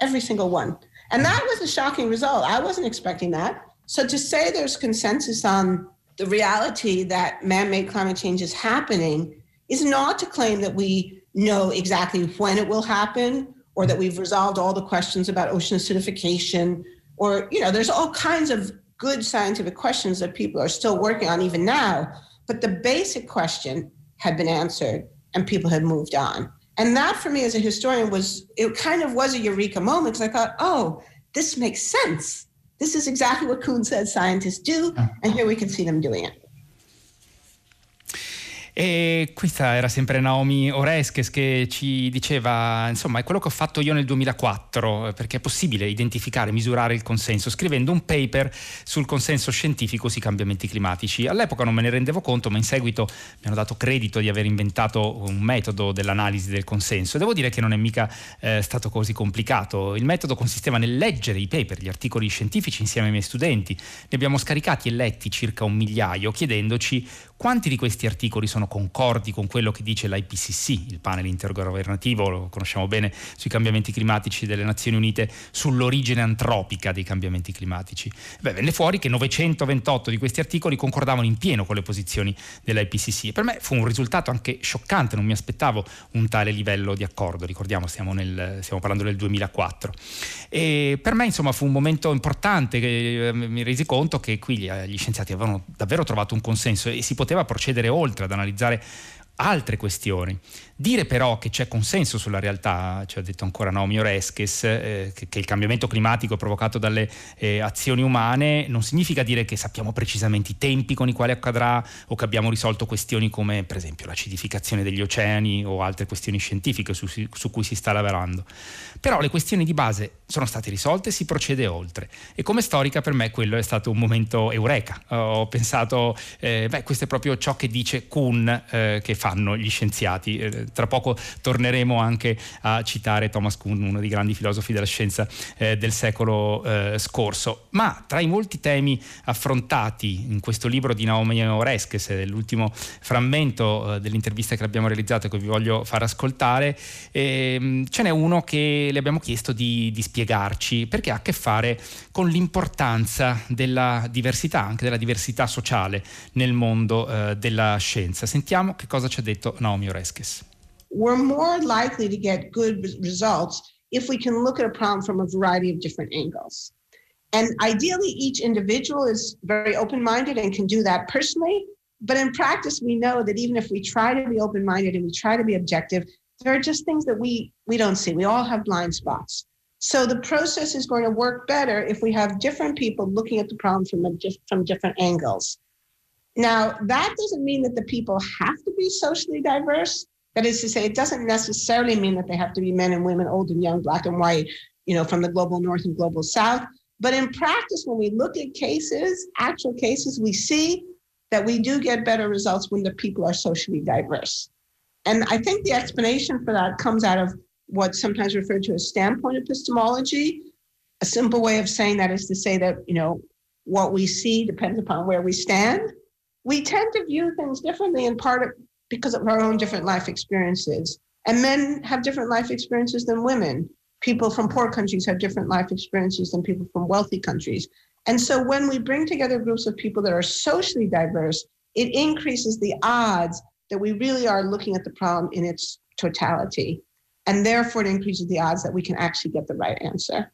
Every 0.00 0.20
single 0.20 0.48
one. 0.48 0.78
And 1.10 1.24
that 1.24 1.44
was 1.48 1.60
a 1.60 1.66
shocking 1.66 2.08
result. 2.08 2.44
I 2.44 2.60
wasn't 2.60 2.86
expecting 2.86 3.32
that. 3.32 3.64
So 3.86 4.06
to 4.06 4.16
say 4.16 4.50
there's 4.50 4.76
consensus 4.76 5.44
on 5.44 5.88
the 6.16 6.26
reality 6.26 7.02
that 7.04 7.44
man 7.44 7.70
made 7.70 7.88
climate 7.88 8.16
change 8.16 8.42
is 8.42 8.52
happening 8.52 9.42
is 9.68 9.84
not 9.84 10.18
to 10.20 10.26
claim 10.26 10.60
that 10.60 10.74
we 10.74 11.19
know 11.34 11.70
exactly 11.70 12.24
when 12.38 12.58
it 12.58 12.66
will 12.66 12.82
happen 12.82 13.54
or 13.74 13.86
that 13.86 13.96
we've 13.96 14.18
resolved 14.18 14.58
all 14.58 14.72
the 14.72 14.82
questions 14.82 15.28
about 15.28 15.48
ocean 15.48 15.78
acidification 15.78 16.82
or 17.16 17.48
you 17.50 17.60
know 17.60 17.70
there's 17.70 17.90
all 17.90 18.10
kinds 18.12 18.50
of 18.50 18.72
good 18.98 19.24
scientific 19.24 19.74
questions 19.74 20.18
that 20.18 20.34
people 20.34 20.60
are 20.60 20.68
still 20.68 20.98
working 20.98 21.28
on 21.28 21.40
even 21.40 21.64
now 21.64 22.12
but 22.46 22.60
the 22.60 22.80
basic 22.82 23.28
question 23.28 23.92
had 24.16 24.36
been 24.36 24.48
answered 24.48 25.08
and 25.34 25.46
people 25.46 25.70
had 25.70 25.82
moved 25.82 26.14
on. 26.14 26.52
And 26.78 26.96
that 26.96 27.16
for 27.16 27.30
me 27.30 27.44
as 27.44 27.54
a 27.54 27.58
historian 27.58 28.10
was 28.10 28.46
it 28.56 28.74
kind 28.74 29.02
of 29.02 29.12
was 29.12 29.34
a 29.34 29.38
eureka 29.38 29.80
moment 29.80 30.14
because 30.14 30.28
i 30.28 30.32
thought 30.32 30.56
oh 30.58 31.02
this 31.32 31.56
makes 31.56 31.80
sense. 31.80 32.48
This 32.80 32.96
is 32.96 33.06
exactly 33.06 33.46
what 33.46 33.62
kuhn 33.62 33.84
said 33.84 34.08
scientists 34.08 34.58
do 34.58 34.94
and 35.22 35.32
here 35.32 35.46
we 35.46 35.54
can 35.54 35.68
see 35.68 35.84
them 35.84 36.00
doing 36.00 36.24
it 36.24 36.39
E 38.80 39.32
questa 39.34 39.74
era 39.74 39.88
sempre 39.88 40.20
Naomi 40.20 40.70
Oreskes 40.70 41.28
che 41.28 41.68
ci 41.68 42.08
diceva, 42.08 42.88
insomma, 42.88 43.18
è 43.18 43.24
quello 43.24 43.38
che 43.38 43.48
ho 43.48 43.50
fatto 43.50 43.82
io 43.82 43.92
nel 43.92 44.06
2004, 44.06 45.12
perché 45.14 45.36
è 45.36 45.40
possibile 45.40 45.86
identificare, 45.86 46.50
misurare 46.50 46.94
il 46.94 47.02
consenso, 47.02 47.50
scrivendo 47.50 47.92
un 47.92 48.06
paper 48.06 48.50
sul 48.82 49.04
consenso 49.04 49.50
scientifico 49.50 50.08
sui 50.08 50.22
cambiamenti 50.22 50.66
climatici. 50.66 51.26
All'epoca 51.26 51.62
non 51.62 51.74
me 51.74 51.82
ne 51.82 51.90
rendevo 51.90 52.22
conto, 52.22 52.48
ma 52.48 52.56
in 52.56 52.62
seguito 52.62 53.06
mi 53.10 53.48
hanno 53.48 53.54
dato 53.54 53.76
credito 53.76 54.18
di 54.18 54.30
aver 54.30 54.46
inventato 54.46 55.28
un 55.28 55.36
metodo 55.40 55.92
dell'analisi 55.92 56.48
del 56.48 56.64
consenso. 56.64 57.18
Devo 57.18 57.34
dire 57.34 57.50
che 57.50 57.60
non 57.60 57.74
è 57.74 57.76
mica 57.76 58.10
eh, 58.40 58.62
stato 58.62 58.88
così 58.88 59.12
complicato. 59.12 59.94
Il 59.94 60.06
metodo 60.06 60.34
consisteva 60.34 60.78
nel 60.78 60.96
leggere 60.96 61.38
i 61.38 61.48
paper, 61.48 61.82
gli 61.82 61.88
articoli 61.88 62.28
scientifici 62.28 62.80
insieme 62.80 63.08
ai 63.08 63.12
miei 63.12 63.24
studenti. 63.24 63.74
Ne 63.76 64.08
abbiamo 64.12 64.38
scaricati 64.38 64.88
e 64.88 64.92
letti 64.92 65.30
circa 65.30 65.64
un 65.64 65.74
migliaio, 65.74 66.32
chiedendoci 66.32 67.06
quanti 67.40 67.70
di 67.70 67.76
questi 67.78 68.04
articoli 68.04 68.46
sono 68.46 68.68
concordi 68.68 69.32
con 69.32 69.46
quello 69.46 69.72
che 69.72 69.82
dice 69.82 70.06
l'IPCC, 70.08 70.68
il 70.90 70.98
panel 71.00 71.24
intergovernativo, 71.24 72.28
lo 72.28 72.48
conosciamo 72.50 72.86
bene, 72.86 73.10
sui 73.34 73.48
cambiamenti 73.48 73.92
climatici 73.92 74.44
delle 74.44 74.62
Nazioni 74.62 74.98
Unite, 74.98 75.26
sull'origine 75.50 76.20
antropica 76.20 76.92
dei 76.92 77.02
cambiamenti 77.02 77.50
climatici? 77.50 78.12
Beh, 78.40 78.52
venne 78.52 78.72
fuori 78.72 78.98
che 78.98 79.08
928 79.08 80.10
di 80.10 80.18
questi 80.18 80.40
articoli 80.40 80.76
concordavano 80.76 81.26
in 81.26 81.38
pieno 81.38 81.64
con 81.64 81.76
le 81.76 81.80
posizioni 81.80 82.36
dell'IPCC. 82.62 83.32
Per 83.32 83.42
me 83.42 83.56
fu 83.58 83.74
un 83.74 83.86
risultato 83.86 84.30
anche 84.30 84.58
scioccante, 84.60 85.16
non 85.16 85.24
mi 85.24 85.32
aspettavo 85.32 85.82
un 86.10 86.28
tale 86.28 86.50
livello 86.50 86.94
di 86.94 87.04
accordo, 87.04 87.46
ricordiamo 87.46 87.86
stiamo, 87.86 88.12
nel, 88.12 88.58
stiamo 88.60 88.80
parlando 88.80 89.04
del 89.04 89.16
2004. 89.16 89.94
E 90.50 90.98
per 91.00 91.14
me 91.14 91.24
insomma 91.24 91.52
fu 91.52 91.64
un 91.64 91.72
momento 91.72 92.12
importante 92.12 92.80
che 92.80 93.28
eh, 93.28 93.32
mi 93.32 93.62
resi 93.62 93.86
conto 93.86 94.20
che 94.20 94.38
qui 94.38 94.58
gli, 94.58 94.70
gli 94.70 94.98
scienziati 94.98 95.32
avevano 95.32 95.64
davvero 95.74 96.04
trovato 96.04 96.34
un 96.34 96.42
consenso 96.42 96.90
e 96.90 97.00
si 97.00 97.14
poteva 97.14 97.28
poteva 97.30 97.44
procedere 97.44 97.88
oltre 97.88 98.24
ad 98.24 98.32
analizzare 98.32 98.82
altre 99.36 99.76
questioni. 99.76 100.36
Dire 100.80 101.04
però 101.04 101.36
che 101.36 101.50
c'è 101.50 101.68
consenso 101.68 102.16
sulla 102.16 102.40
realtà, 102.40 103.04
ci 103.06 103.18
ha 103.18 103.20
detto 103.20 103.44
ancora 103.44 103.70
Naomi 103.70 103.98
Oreskes, 103.98 104.64
eh, 104.64 105.12
che, 105.14 105.28
che, 105.28 105.38
il 105.38 105.44
cambiamento 105.44 105.86
climatico 105.86 106.38
provocato 106.38 106.78
dalle 106.78 107.06
eh, 107.36 107.60
azioni 107.60 108.00
umane, 108.00 108.66
non 108.66 108.82
significa 108.82 109.22
dire 109.22 109.44
che 109.44 109.56
sappiamo 109.56 109.92
precisamente 109.92 110.52
i 110.52 110.56
tempi 110.56 110.94
con 110.94 111.06
i 111.06 111.12
quali 111.12 111.32
accadrà 111.32 111.86
o 112.06 112.14
che 112.14 112.24
abbiamo 112.24 112.48
risolto 112.48 112.86
questioni 112.86 113.28
come 113.28 113.62
per 113.64 113.76
esempio 113.76 114.06
l'acidificazione 114.06 114.82
degli 114.82 115.02
oceani 115.02 115.66
o 115.66 115.82
altre 115.82 116.06
questioni 116.06 116.38
scientifiche 116.38 116.94
su, 116.94 117.06
su 117.06 117.50
cui 117.50 117.62
si 117.62 117.74
sta 117.74 117.92
lavorando. 117.92 118.46
Però 119.00 119.20
le 119.20 119.28
questioni 119.28 119.66
di 119.66 119.74
base 119.74 120.20
sono 120.26 120.46
state 120.46 120.70
risolte 120.70 121.10
e 121.10 121.12
si 121.12 121.26
procede 121.26 121.66
oltre. 121.66 122.08
E 122.34 122.42
come 122.42 122.62
storica 122.62 123.02
per 123.02 123.12
me 123.12 123.30
quello 123.30 123.58
è 123.58 123.62
stato 123.62 123.90
un 123.90 123.98
momento 123.98 124.50
eureka. 124.50 124.98
Ho 125.08 125.46
pensato, 125.46 126.16
eh, 126.38 126.68
beh, 126.70 126.84
questo 126.84 127.04
è 127.04 127.06
proprio 127.06 127.36
ciò 127.36 127.54
che 127.54 127.68
dice 127.68 128.08
Kuhn 128.08 128.62
eh, 128.70 129.00
che 129.04 129.14
fanno 129.14 129.58
gli 129.58 129.68
scienziati 129.68 130.38
eh, 130.38 130.68
tra 130.72 130.86
poco 130.86 131.16
torneremo 131.40 131.98
anche 131.98 132.38
a 132.62 132.82
citare 132.82 133.28
Thomas 133.28 133.56
Kuhn, 133.56 133.82
uno 133.82 134.00
dei 134.00 134.08
grandi 134.08 134.34
filosofi 134.34 134.72
della 134.72 134.86
scienza 134.86 135.26
eh, 135.56 135.76
del 135.76 135.92
secolo 135.92 136.62
eh, 136.64 136.98
scorso. 136.98 137.66
Ma 137.70 138.04
tra 138.06 138.20
i 138.20 138.26
molti 138.26 138.60
temi 138.60 139.00
affrontati 139.24 140.26
in 140.28 140.40
questo 140.40 140.68
libro 140.68 140.94
di 140.94 141.04
Naomi 141.04 141.46
Oreskes, 141.46 142.24
l'ultimo 142.26 142.72
frammento 142.74 143.94
eh, 143.94 144.00
dell'intervista 144.00 144.56
che 144.56 144.64
abbiamo 144.64 144.86
realizzato 144.86 145.26
e 145.26 145.30
che 145.30 145.38
vi 145.38 145.46
voglio 145.46 145.84
far 145.84 146.02
ascoltare, 146.02 146.78
ehm, 147.10 147.86
ce 147.88 148.02
n'è 148.02 148.10
uno 148.10 148.42
che 148.42 148.88
le 148.90 148.98
abbiamo 148.98 149.18
chiesto 149.18 149.52
di, 149.52 149.90
di 149.92 150.02
spiegarci 150.02 150.86
perché 150.86 151.10
ha 151.10 151.16
a 151.16 151.22
che 151.22 151.32
fare 151.32 151.78
con 152.10 152.28
l'importanza 152.28 153.40
della 153.46 154.06
diversità, 154.10 154.64
anche 154.64 154.84
della 154.84 154.96
diversità 154.96 155.46
sociale 155.46 156.02
nel 156.32 156.52
mondo 156.52 157.08
eh, 157.08 157.36
della 157.36 157.76
scienza. 157.78 158.26
Sentiamo 158.26 158.74
che 158.74 158.86
cosa 158.86 159.08
ci 159.08 159.20
ha 159.20 159.22
detto 159.22 159.54
Naomi 159.58 159.88
Oreskes. 159.88 160.44
We're 160.90 161.16
more 161.16 161.60
likely 161.60 162.08
to 162.08 162.16
get 162.16 162.52
good 162.52 162.84
results 163.00 163.62
if 163.92 164.08
we 164.08 164.18
can 164.18 164.44
look 164.44 164.60
at 164.60 164.66
a 164.66 164.70
problem 164.70 165.02
from 165.02 165.20
a 165.20 165.26
variety 165.26 165.70
of 165.70 165.80
different 165.80 166.12
angles. 166.14 166.72
And 167.32 167.48
ideally, 167.62 168.08
each 168.08 168.40
individual 168.40 169.04
is 169.04 169.36
very 169.44 169.76
open 169.76 170.02
minded 170.02 170.36
and 170.36 170.52
can 170.52 170.66
do 170.66 170.82
that 170.82 171.08
personally. 171.08 171.64
But 172.00 172.16
in 172.16 172.32
practice, 172.32 172.80
we 172.82 172.96
know 172.96 173.22
that 173.22 173.38
even 173.38 173.56
if 173.56 173.70
we 173.70 173.80
try 173.80 174.14
to 174.14 174.28
be 174.28 174.40
open 174.40 174.64
minded 174.64 174.94
and 174.94 175.04
we 175.04 175.12
try 175.12 175.36
to 175.36 175.44
be 175.44 175.54
objective, 175.54 176.04
there 176.42 176.54
are 176.54 176.60
just 176.60 176.84
things 176.84 177.04
that 177.04 177.18
we, 177.18 177.52
we 177.66 177.76
don't 177.76 177.96
see. 177.96 178.14
We 178.14 178.24
all 178.24 178.42
have 178.42 178.64
blind 178.64 178.94
spots. 178.94 179.46
So 179.78 180.06
the 180.06 180.20
process 180.20 180.74
is 180.74 180.86
going 180.86 181.04
to 181.04 181.10
work 181.10 181.46
better 181.46 181.82
if 181.84 182.02
we 182.02 182.12
have 182.12 182.40
different 182.40 182.76
people 182.76 183.10
looking 183.10 183.38
at 183.38 183.48
the 183.48 183.56
problem 183.56 183.84
from, 183.84 184.04
a, 184.04 184.10
from 184.48 184.64
different 184.64 184.96
angles. 184.98 185.58
Now, 186.36 186.76
that 186.82 187.14
doesn't 187.18 187.44
mean 187.44 187.62
that 187.62 187.74
the 187.74 187.82
people 187.82 188.18
have 188.40 188.56
to 188.64 188.72
be 188.76 188.88
socially 188.88 189.40
diverse. 189.40 190.06
That 190.34 190.46
is 190.46 190.60
to 190.60 190.68
say, 190.68 190.84
it 190.84 190.94
doesn't 190.94 191.26
necessarily 191.26 191.96
mean 191.96 192.14
that 192.14 192.28
they 192.28 192.36
have 192.36 192.52
to 192.54 192.60
be 192.60 192.72
men 192.72 192.92
and 192.92 193.04
women, 193.04 193.26
old 193.26 193.50
and 193.50 193.62
young, 193.62 193.82
black 193.82 194.06
and 194.06 194.18
white, 194.18 194.48
you 194.86 194.94
know, 194.94 195.04
from 195.04 195.22
the 195.22 195.28
global 195.28 195.60
north 195.60 195.84
and 195.84 195.96
global 195.96 196.22
south. 196.22 196.64
But 197.00 197.14
in 197.14 197.32
practice, 197.32 197.84
when 197.86 197.98
we 197.98 198.10
look 198.10 198.36
at 198.36 198.54
cases, 198.54 199.28
actual 199.38 199.74
cases, 199.74 200.20
we 200.20 200.32
see 200.32 200.84
that 201.30 201.44
we 201.44 201.58
do 201.58 201.80
get 201.80 202.04
better 202.04 202.28
results 202.28 202.70
when 202.70 202.82
the 202.82 202.92
people 202.92 203.26
are 203.26 203.34
socially 203.34 203.80
diverse. 203.80 204.50
And 205.06 205.24
I 205.24 205.38
think 205.38 205.64
the 205.64 205.72
explanation 205.72 206.44
for 206.44 206.52
that 206.52 206.78
comes 206.78 207.04
out 207.04 207.18
of 207.18 207.34
what's 207.66 208.00
sometimes 208.00 208.36
referred 208.36 208.62
to 208.64 208.74
as 208.74 208.88
standpoint 208.88 209.38
epistemology. 209.38 210.42
A 211.00 211.06
simple 211.06 211.40
way 211.40 211.58
of 211.58 211.68
saying 211.68 211.96
that 211.96 212.10
is 212.10 212.26
to 212.26 212.34
say 212.34 212.58
that, 212.58 212.76
you 212.86 212.94
know, 212.94 213.22
what 213.64 213.92
we 213.92 214.06
see 214.06 214.44
depends 214.44 214.78
upon 214.78 215.06
where 215.06 215.22
we 215.22 215.32
stand. 215.32 215.92
We 216.44 216.62
tend 216.62 216.92
to 216.94 217.06
view 217.06 217.34
things 217.36 217.60
differently 217.60 218.06
in 218.06 218.16
part 218.16 218.42
of, 218.42 218.50
because 218.90 219.14
of 219.14 219.26
our 219.26 219.40
own 219.40 219.56
different 219.56 219.86
life 219.86 220.08
experiences. 220.08 220.98
And 221.26 221.40
men 221.40 221.82
have 221.84 222.02
different 222.02 222.30
life 222.30 222.50
experiences 222.50 223.06
than 223.06 223.24
women 223.24 223.68
people 224.00 224.30
from 224.30 224.48
poor 224.48 224.70
countries 224.70 225.06
have 225.06 225.18
different 225.18 225.48
life 225.48 225.70
experiences 225.70 226.30
than 226.30 226.42
people 226.42 226.66
from 226.72 226.88
wealthy 226.88 227.20
countries. 227.20 227.68
And 228.06 228.20
so 228.20 228.42
when 228.42 228.68
we 228.68 228.78
bring 228.78 229.06
together 229.06 229.38
groups 229.38 229.66
of 229.66 229.76
people 229.76 230.02
that 230.02 230.12
are 230.12 230.22
socially 230.22 230.86
diverse, 230.86 231.44
it 231.74 231.94
increases 231.94 232.58
the 232.58 232.74
odds 232.82 233.40
that 233.68 233.78
we 233.78 233.92
really 233.92 234.26
are 234.26 234.42
looking 234.42 234.74
at 234.74 234.84
the 234.84 234.90
problem 234.90 235.30
in 235.32 235.44
its 235.44 235.78
totality. 235.96 236.82
And 237.26 237.44
therefore, 237.44 237.82
it 237.82 237.88
increases 237.88 238.26
the 238.26 238.40
odds 238.40 238.62
that 238.62 238.72
we 238.72 238.82
can 238.82 238.96
actually 238.96 239.32
get 239.32 239.46
the 239.46 239.54
right 239.54 239.78
answer. 239.82 240.32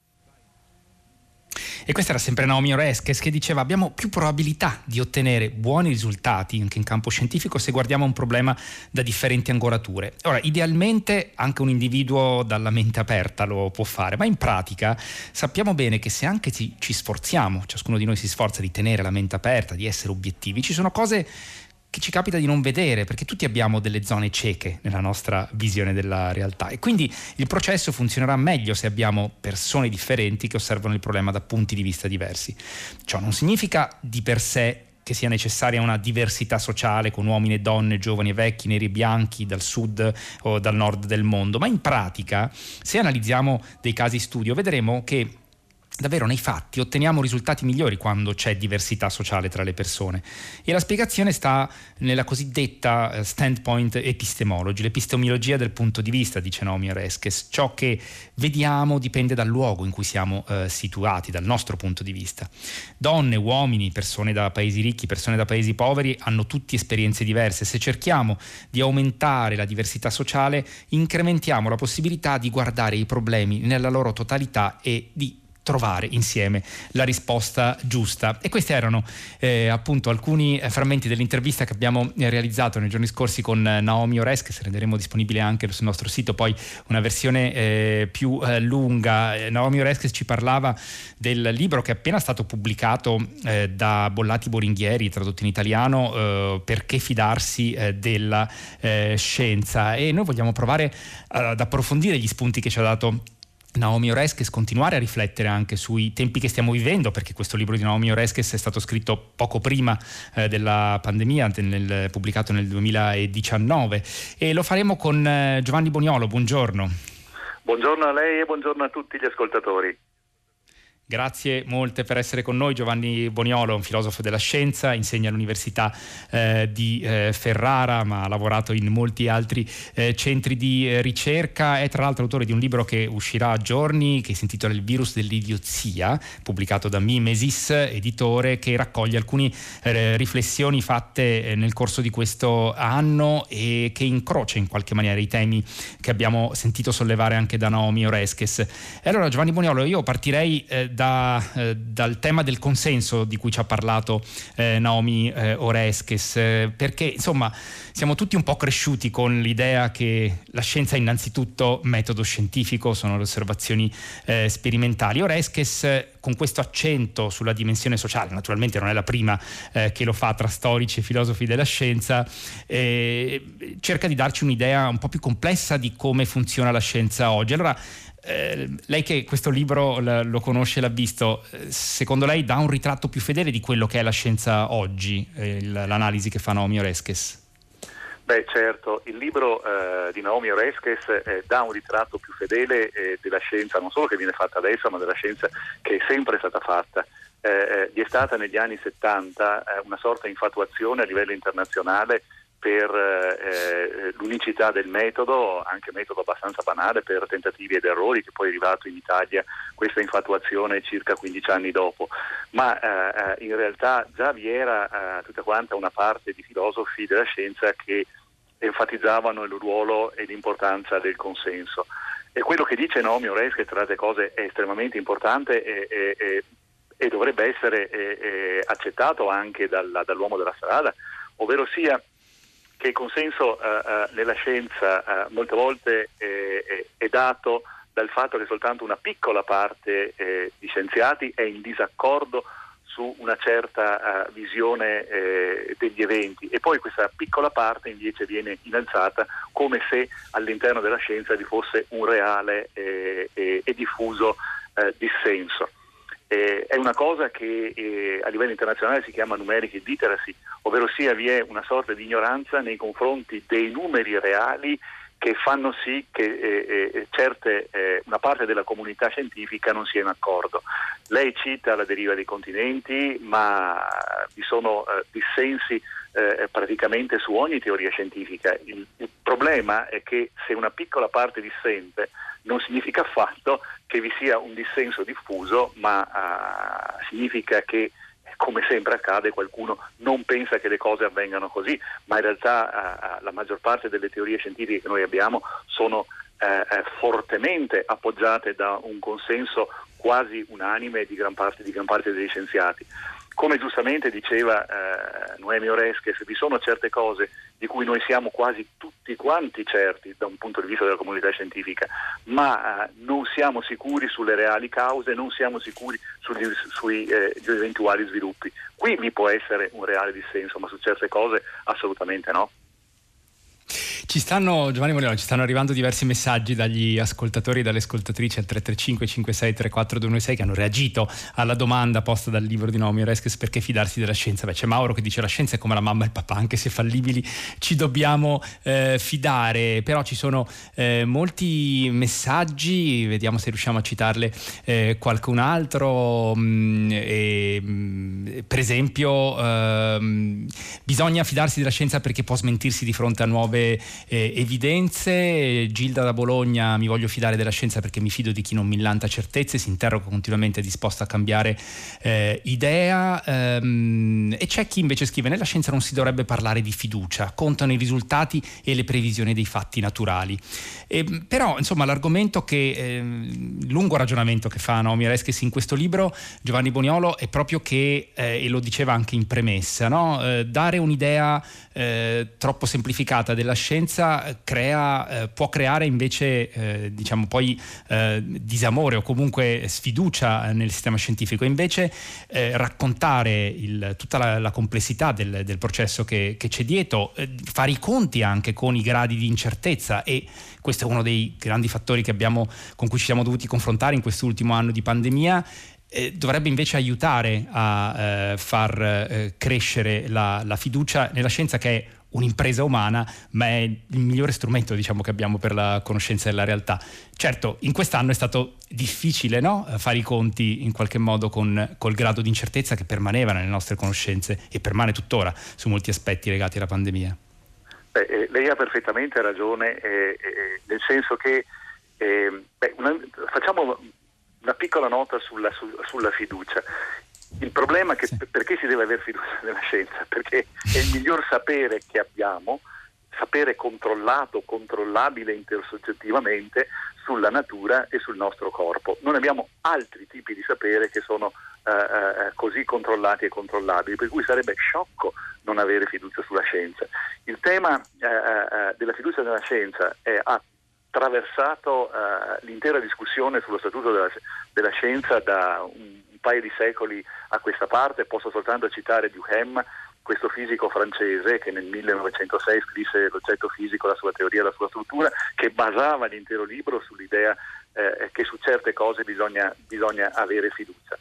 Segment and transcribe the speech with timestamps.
[1.85, 6.61] E questa era sempre Naomi Oreskes che diceva abbiamo più probabilità di ottenere buoni risultati
[6.61, 8.57] anche in campo scientifico se guardiamo un problema
[8.91, 10.15] da differenti angolature.
[10.25, 14.99] Ora, idealmente anche un individuo dalla mente aperta lo può fare, ma in pratica
[15.33, 19.03] sappiamo bene che se anche ci, ci sforziamo, ciascuno di noi si sforza di tenere
[19.03, 21.27] la mente aperta, di essere obiettivi, ci sono cose
[21.97, 25.95] che ci capita di non vedere, perché tutti abbiamo delle zone cieche nella nostra visione
[25.95, 31.01] della realtà e quindi il processo funzionerà meglio se abbiamo persone differenti che osservano il
[31.01, 32.55] problema da punti di vista diversi.
[33.07, 37.61] Ciò non significa di per sé che sia necessaria una diversità sociale con uomini e
[37.61, 40.13] donne, giovani e vecchi, neri e bianchi, dal sud
[40.43, 45.31] o dal nord del mondo, ma in pratica, se analizziamo dei casi studio, vedremo che
[45.99, 50.23] davvero nei fatti otteniamo risultati migliori quando c'è diversità sociale tra le persone.
[50.65, 56.65] E la spiegazione sta nella cosiddetta eh, standpoint epistemology, l'epistemologia del punto di vista, dice
[56.65, 57.49] Naomi Oreskes.
[57.51, 57.99] Ciò che
[58.35, 62.49] vediamo dipende dal luogo in cui siamo eh, situati, dal nostro punto di vista.
[62.99, 67.65] Donne, uomini, persone da paesi ricchi, persone da paesi poveri hanno tutti esperienze diverse.
[67.65, 68.39] Se cerchiamo
[68.69, 74.79] di aumentare la diversità sociale, incrementiamo la possibilità di guardare i problemi nella loro totalità
[74.83, 78.39] e di trovare insieme la risposta giusta.
[78.41, 79.03] E questi erano
[79.41, 83.81] eh, appunto alcuni eh, frammenti dell'intervista che abbiamo eh, realizzato nei giorni scorsi con eh,
[83.81, 86.55] Naomi Ores, che renderemo disponibile anche sul nostro sito, poi
[86.87, 89.51] una versione eh, più eh, lunga.
[89.51, 90.79] Naomi Ores ci parlava
[91.19, 93.27] del libro che è appena stato pubblicato
[93.71, 98.49] da Bollati Boringhieri, tradotto in italiano, Perché fidarsi della
[99.17, 99.95] scienza.
[99.95, 100.93] E noi vogliamo provare
[101.29, 103.23] ad approfondire gli spunti che ci ha dato
[103.77, 107.83] Naomi Oreskes continuare a riflettere anche sui tempi che stiamo vivendo, perché questo libro di
[107.83, 109.97] Naomi Oreskes è stato scritto poco prima
[110.35, 114.03] eh, della pandemia, nel, pubblicato nel 2019
[114.39, 116.91] e lo faremo con eh, Giovanni Boniolo, buongiorno.
[117.63, 119.97] Buongiorno a lei e buongiorno a tutti gli ascoltatori.
[121.09, 122.75] Grazie molte per essere con noi.
[122.75, 125.97] Giovanni Boniolo, un filosofo della scienza, insegna all'Università
[126.31, 131.81] eh, di eh, Ferrara, ma ha lavorato in molti altri eh, centri di eh, ricerca.
[131.81, 134.83] È tra l'altro autore di un libro che uscirà a giorni, che si intitola Il
[134.83, 139.53] virus dell'idiozia, pubblicato da Mimesis, editore, che raccoglie alcune
[139.85, 145.21] eh, riflessioni fatte eh, nel corso di questo anno e che incrocia in qualche maniera
[145.21, 145.65] i temi
[146.01, 148.59] che abbiamo sentito sollevare anche da Naomi Oreskes.
[148.59, 150.65] E allora Giovanni Boniolo, io partirei
[150.97, 154.23] da, eh, dal tema del consenso di cui ci ha parlato
[154.57, 156.33] eh, Naomi eh, Oreskes,
[156.75, 157.53] perché insomma
[157.93, 163.17] siamo tutti un po' cresciuti con l'idea che la scienza è innanzitutto metodo scientifico, sono
[163.17, 163.93] le osservazioni
[164.47, 165.21] sperimentali.
[165.21, 165.87] Oreskes
[166.27, 169.41] con questo accento sulla dimensione sociale, naturalmente non è la prima
[169.71, 172.27] eh, che lo fa tra storici e filosofi della scienza,
[172.67, 177.53] cerca di darci un'idea un po' più complessa di come funziona la scienza oggi.
[177.53, 177.79] Allora,
[178.25, 183.09] eh, lei che questo libro lo conosce, l'ha visto, eh, secondo lei dà un ritratto
[183.09, 187.46] più fedele di quello che è la scienza oggi, eh, l'analisi che fa Naomi Oreskes?
[188.27, 193.19] Beh certo, il libro eh, di Naomi Oreskes eh, dà un ritratto più fedele eh,
[193.23, 195.49] della scienza, non solo che viene fatta adesso, ma della scienza
[195.81, 197.07] che è sempre stata fatta.
[197.93, 202.25] vi è stata negli anni 70 una sorta di infatuazione a livello internazionale
[202.59, 208.47] per eh, l'unicità del metodo, anche metodo abbastanza banale per tentativi ed errori che poi
[208.47, 209.45] è arrivato in Italia
[209.75, 212.09] questa infatuazione circa 15 anni dopo,
[212.51, 217.07] ma eh, eh, in realtà già vi era eh, tutta quanta una parte di filosofi
[217.07, 218.07] della scienza che
[218.59, 221.87] enfatizzavano il ruolo e l'importanza del consenso.
[222.33, 225.87] E quello che dice Naomi Ores, che tra le altre cose è estremamente importante, è,
[225.87, 226.43] è, è
[226.97, 230.95] e dovrebbe essere eh, eh, accettato anche dalla, dall'uomo della strada,
[231.37, 232.01] ovvero sia
[232.77, 238.37] che il consenso eh, eh nella scienza eh, molte volte eh, è dato dal fatto
[238.37, 240.13] che soltanto una piccola parte
[240.59, 242.45] di scienziati è in disaccordo
[242.97, 248.57] su una certa uh, visione eh, degli eventi e poi questa piccola parte invece viene
[248.63, 254.37] innalzata come se all'interno della scienza vi fosse un reale eh, e diffuso
[254.99, 255.71] dissenso.
[256.29, 261.15] Eh, è una cosa che eh, a livello internazionale si chiama numeric literacy, ovvero sia
[261.15, 264.77] vi è una sorta di ignoranza nei confronti dei numeri reali
[265.19, 270.01] che fanno sì che eh, eh certe, eh, una parte della comunità scientifica non sia
[270.01, 270.63] in accordo.
[271.09, 273.87] Lei cita la deriva dei continenti, ma
[274.35, 275.81] vi sono eh, dissensi
[276.51, 278.57] praticamente su ogni teoria scientifica.
[278.65, 282.09] Il, il problema è che se una piccola parte dissente,
[282.47, 287.93] non significa affatto che vi sia un dissenso diffuso, ma uh, significa che
[288.37, 293.25] come sempre accade, qualcuno non pensa che le cose avvengano così, ma in realtà uh,
[293.25, 298.99] la maggior parte delle teorie scientifiche che noi abbiamo sono uh, fortemente appoggiate da un
[298.99, 302.87] consenso quasi unanime di gran parte, di gran parte degli scienziati.
[303.35, 308.67] Come giustamente diceva eh, Noemi Oresches, vi sono certe cose di cui noi siamo quasi
[308.77, 311.87] tutti quanti certi da un punto di vista della comunità scientifica,
[312.25, 318.07] ma eh, non siamo sicuri sulle reali cause, non siamo sicuri sugli, sui eh, eventuali
[318.07, 318.53] sviluppi.
[318.75, 322.51] Qui vi può essere un reale dissenso, ma su certe cose assolutamente no.
[324.07, 328.45] Ci stanno, Giovanni Moliano, ci stanno arrivando diversi messaggi dagli ascoltatori e dalle ascoltatrici al
[328.45, 333.37] 335 56 34 216 che hanno reagito alla domanda posta dal libro di Naomi Oreskes
[333.37, 334.47] perché fidarsi della scienza.
[334.47, 336.57] Beh, c'è Mauro che dice la scienza è come la mamma e il papà, anche
[336.57, 337.23] se fallibili
[337.59, 344.33] ci dobbiamo eh, fidare, però ci sono eh, molti messaggi, vediamo se riusciamo a citarle
[344.67, 350.47] eh, qualcun altro, mh, mm, e, mh, mm, per esempio ehm,
[350.85, 355.67] bisogna fidarsi della scienza perché può smentirsi di fronte a nuove eh, evidenze.
[355.71, 359.09] Gilda da Bologna, mi voglio fidare della scienza perché mi fido di chi non millanta
[359.09, 361.59] certezze, si interroga continuamente, è disposto a cambiare
[362.03, 363.23] eh, idea.
[363.25, 367.73] Ehm, e c'è chi invece scrive: Nella scienza non si dovrebbe parlare di fiducia, contano
[367.73, 370.39] i risultati e le previsioni dei fatti naturali.
[370.87, 373.01] E, però, insomma, l'argomento che eh,
[373.69, 378.45] lungo ragionamento che fa Naomi Reskes in questo libro, Giovanni Boniolo, è proprio che, eh,
[378.45, 380.23] e lo diceva anche in premessa, no?
[380.23, 381.43] Eh, dare un'idea
[381.73, 383.86] eh, troppo semplificata della scienza
[384.43, 390.97] crea, eh, può creare invece eh, diciamo poi eh, disamore o comunque sfiducia nel sistema
[390.97, 391.45] scientifico.
[391.45, 391.93] Invece
[392.29, 397.29] eh, raccontare il, tutta la, la complessità del, del, processo che, che c'è dietro, eh,
[397.45, 400.27] fare i conti anche con i gradi di incertezza e
[400.61, 404.55] questo è uno dei grandi fattori abbiamo, con cui ci siamo dovuti confrontare in quest'ultimo
[404.55, 405.47] anno di pandemia.
[405.89, 411.71] Eh, dovrebbe invece aiutare a eh, far eh, crescere la, la, fiducia nella scienza che
[411.71, 416.45] è un'impresa umana, ma è il migliore strumento diciamo, che abbiamo per la conoscenza della
[416.45, 416.81] realtà.
[417.15, 419.67] Certo, in quest'anno è stato difficile no?
[419.77, 423.75] fare i conti in qualche modo con col grado di incertezza che permaneva nelle nostre
[423.75, 427.17] conoscenze e permane tuttora su molti aspetti legati alla pandemia.
[427.93, 431.45] Beh, eh, lei ha perfettamente ragione, eh, eh, nel senso che
[431.97, 432.95] eh, beh, una,
[433.31, 433.79] facciamo
[434.43, 436.63] una piccola nota sulla, su, sulla fiducia.
[437.41, 438.17] Il problema è che sì.
[438.31, 440.07] perché si deve avere fiducia nella scienza?
[440.09, 442.61] Perché è il miglior sapere che abbiamo,
[443.19, 446.69] sapere controllato, controllabile intersoggettivamente
[447.05, 448.99] sulla natura e sul nostro corpo.
[449.01, 451.33] Non abbiamo altri tipi di sapere che sono
[451.65, 456.87] eh, eh, così controllati e controllabili, per cui sarebbe sciocco non avere fiducia sulla scienza.
[457.25, 460.41] Il tema eh, eh della fiducia nella scienza è, ha
[460.97, 464.11] attraversato eh, l'intera discussione sullo statuto della,
[464.53, 465.86] della scienza da un
[466.27, 469.63] paio di secoli a questa parte, posso soltanto citare Duhem,
[470.03, 475.09] questo fisico francese che nel 1906 scrisse l'oggetto fisico, la sua teoria, la sua struttura,
[475.37, 477.37] che basava l'intero libro sull'idea
[477.75, 480.99] eh, che su certe cose bisogna, bisogna avere fiducia.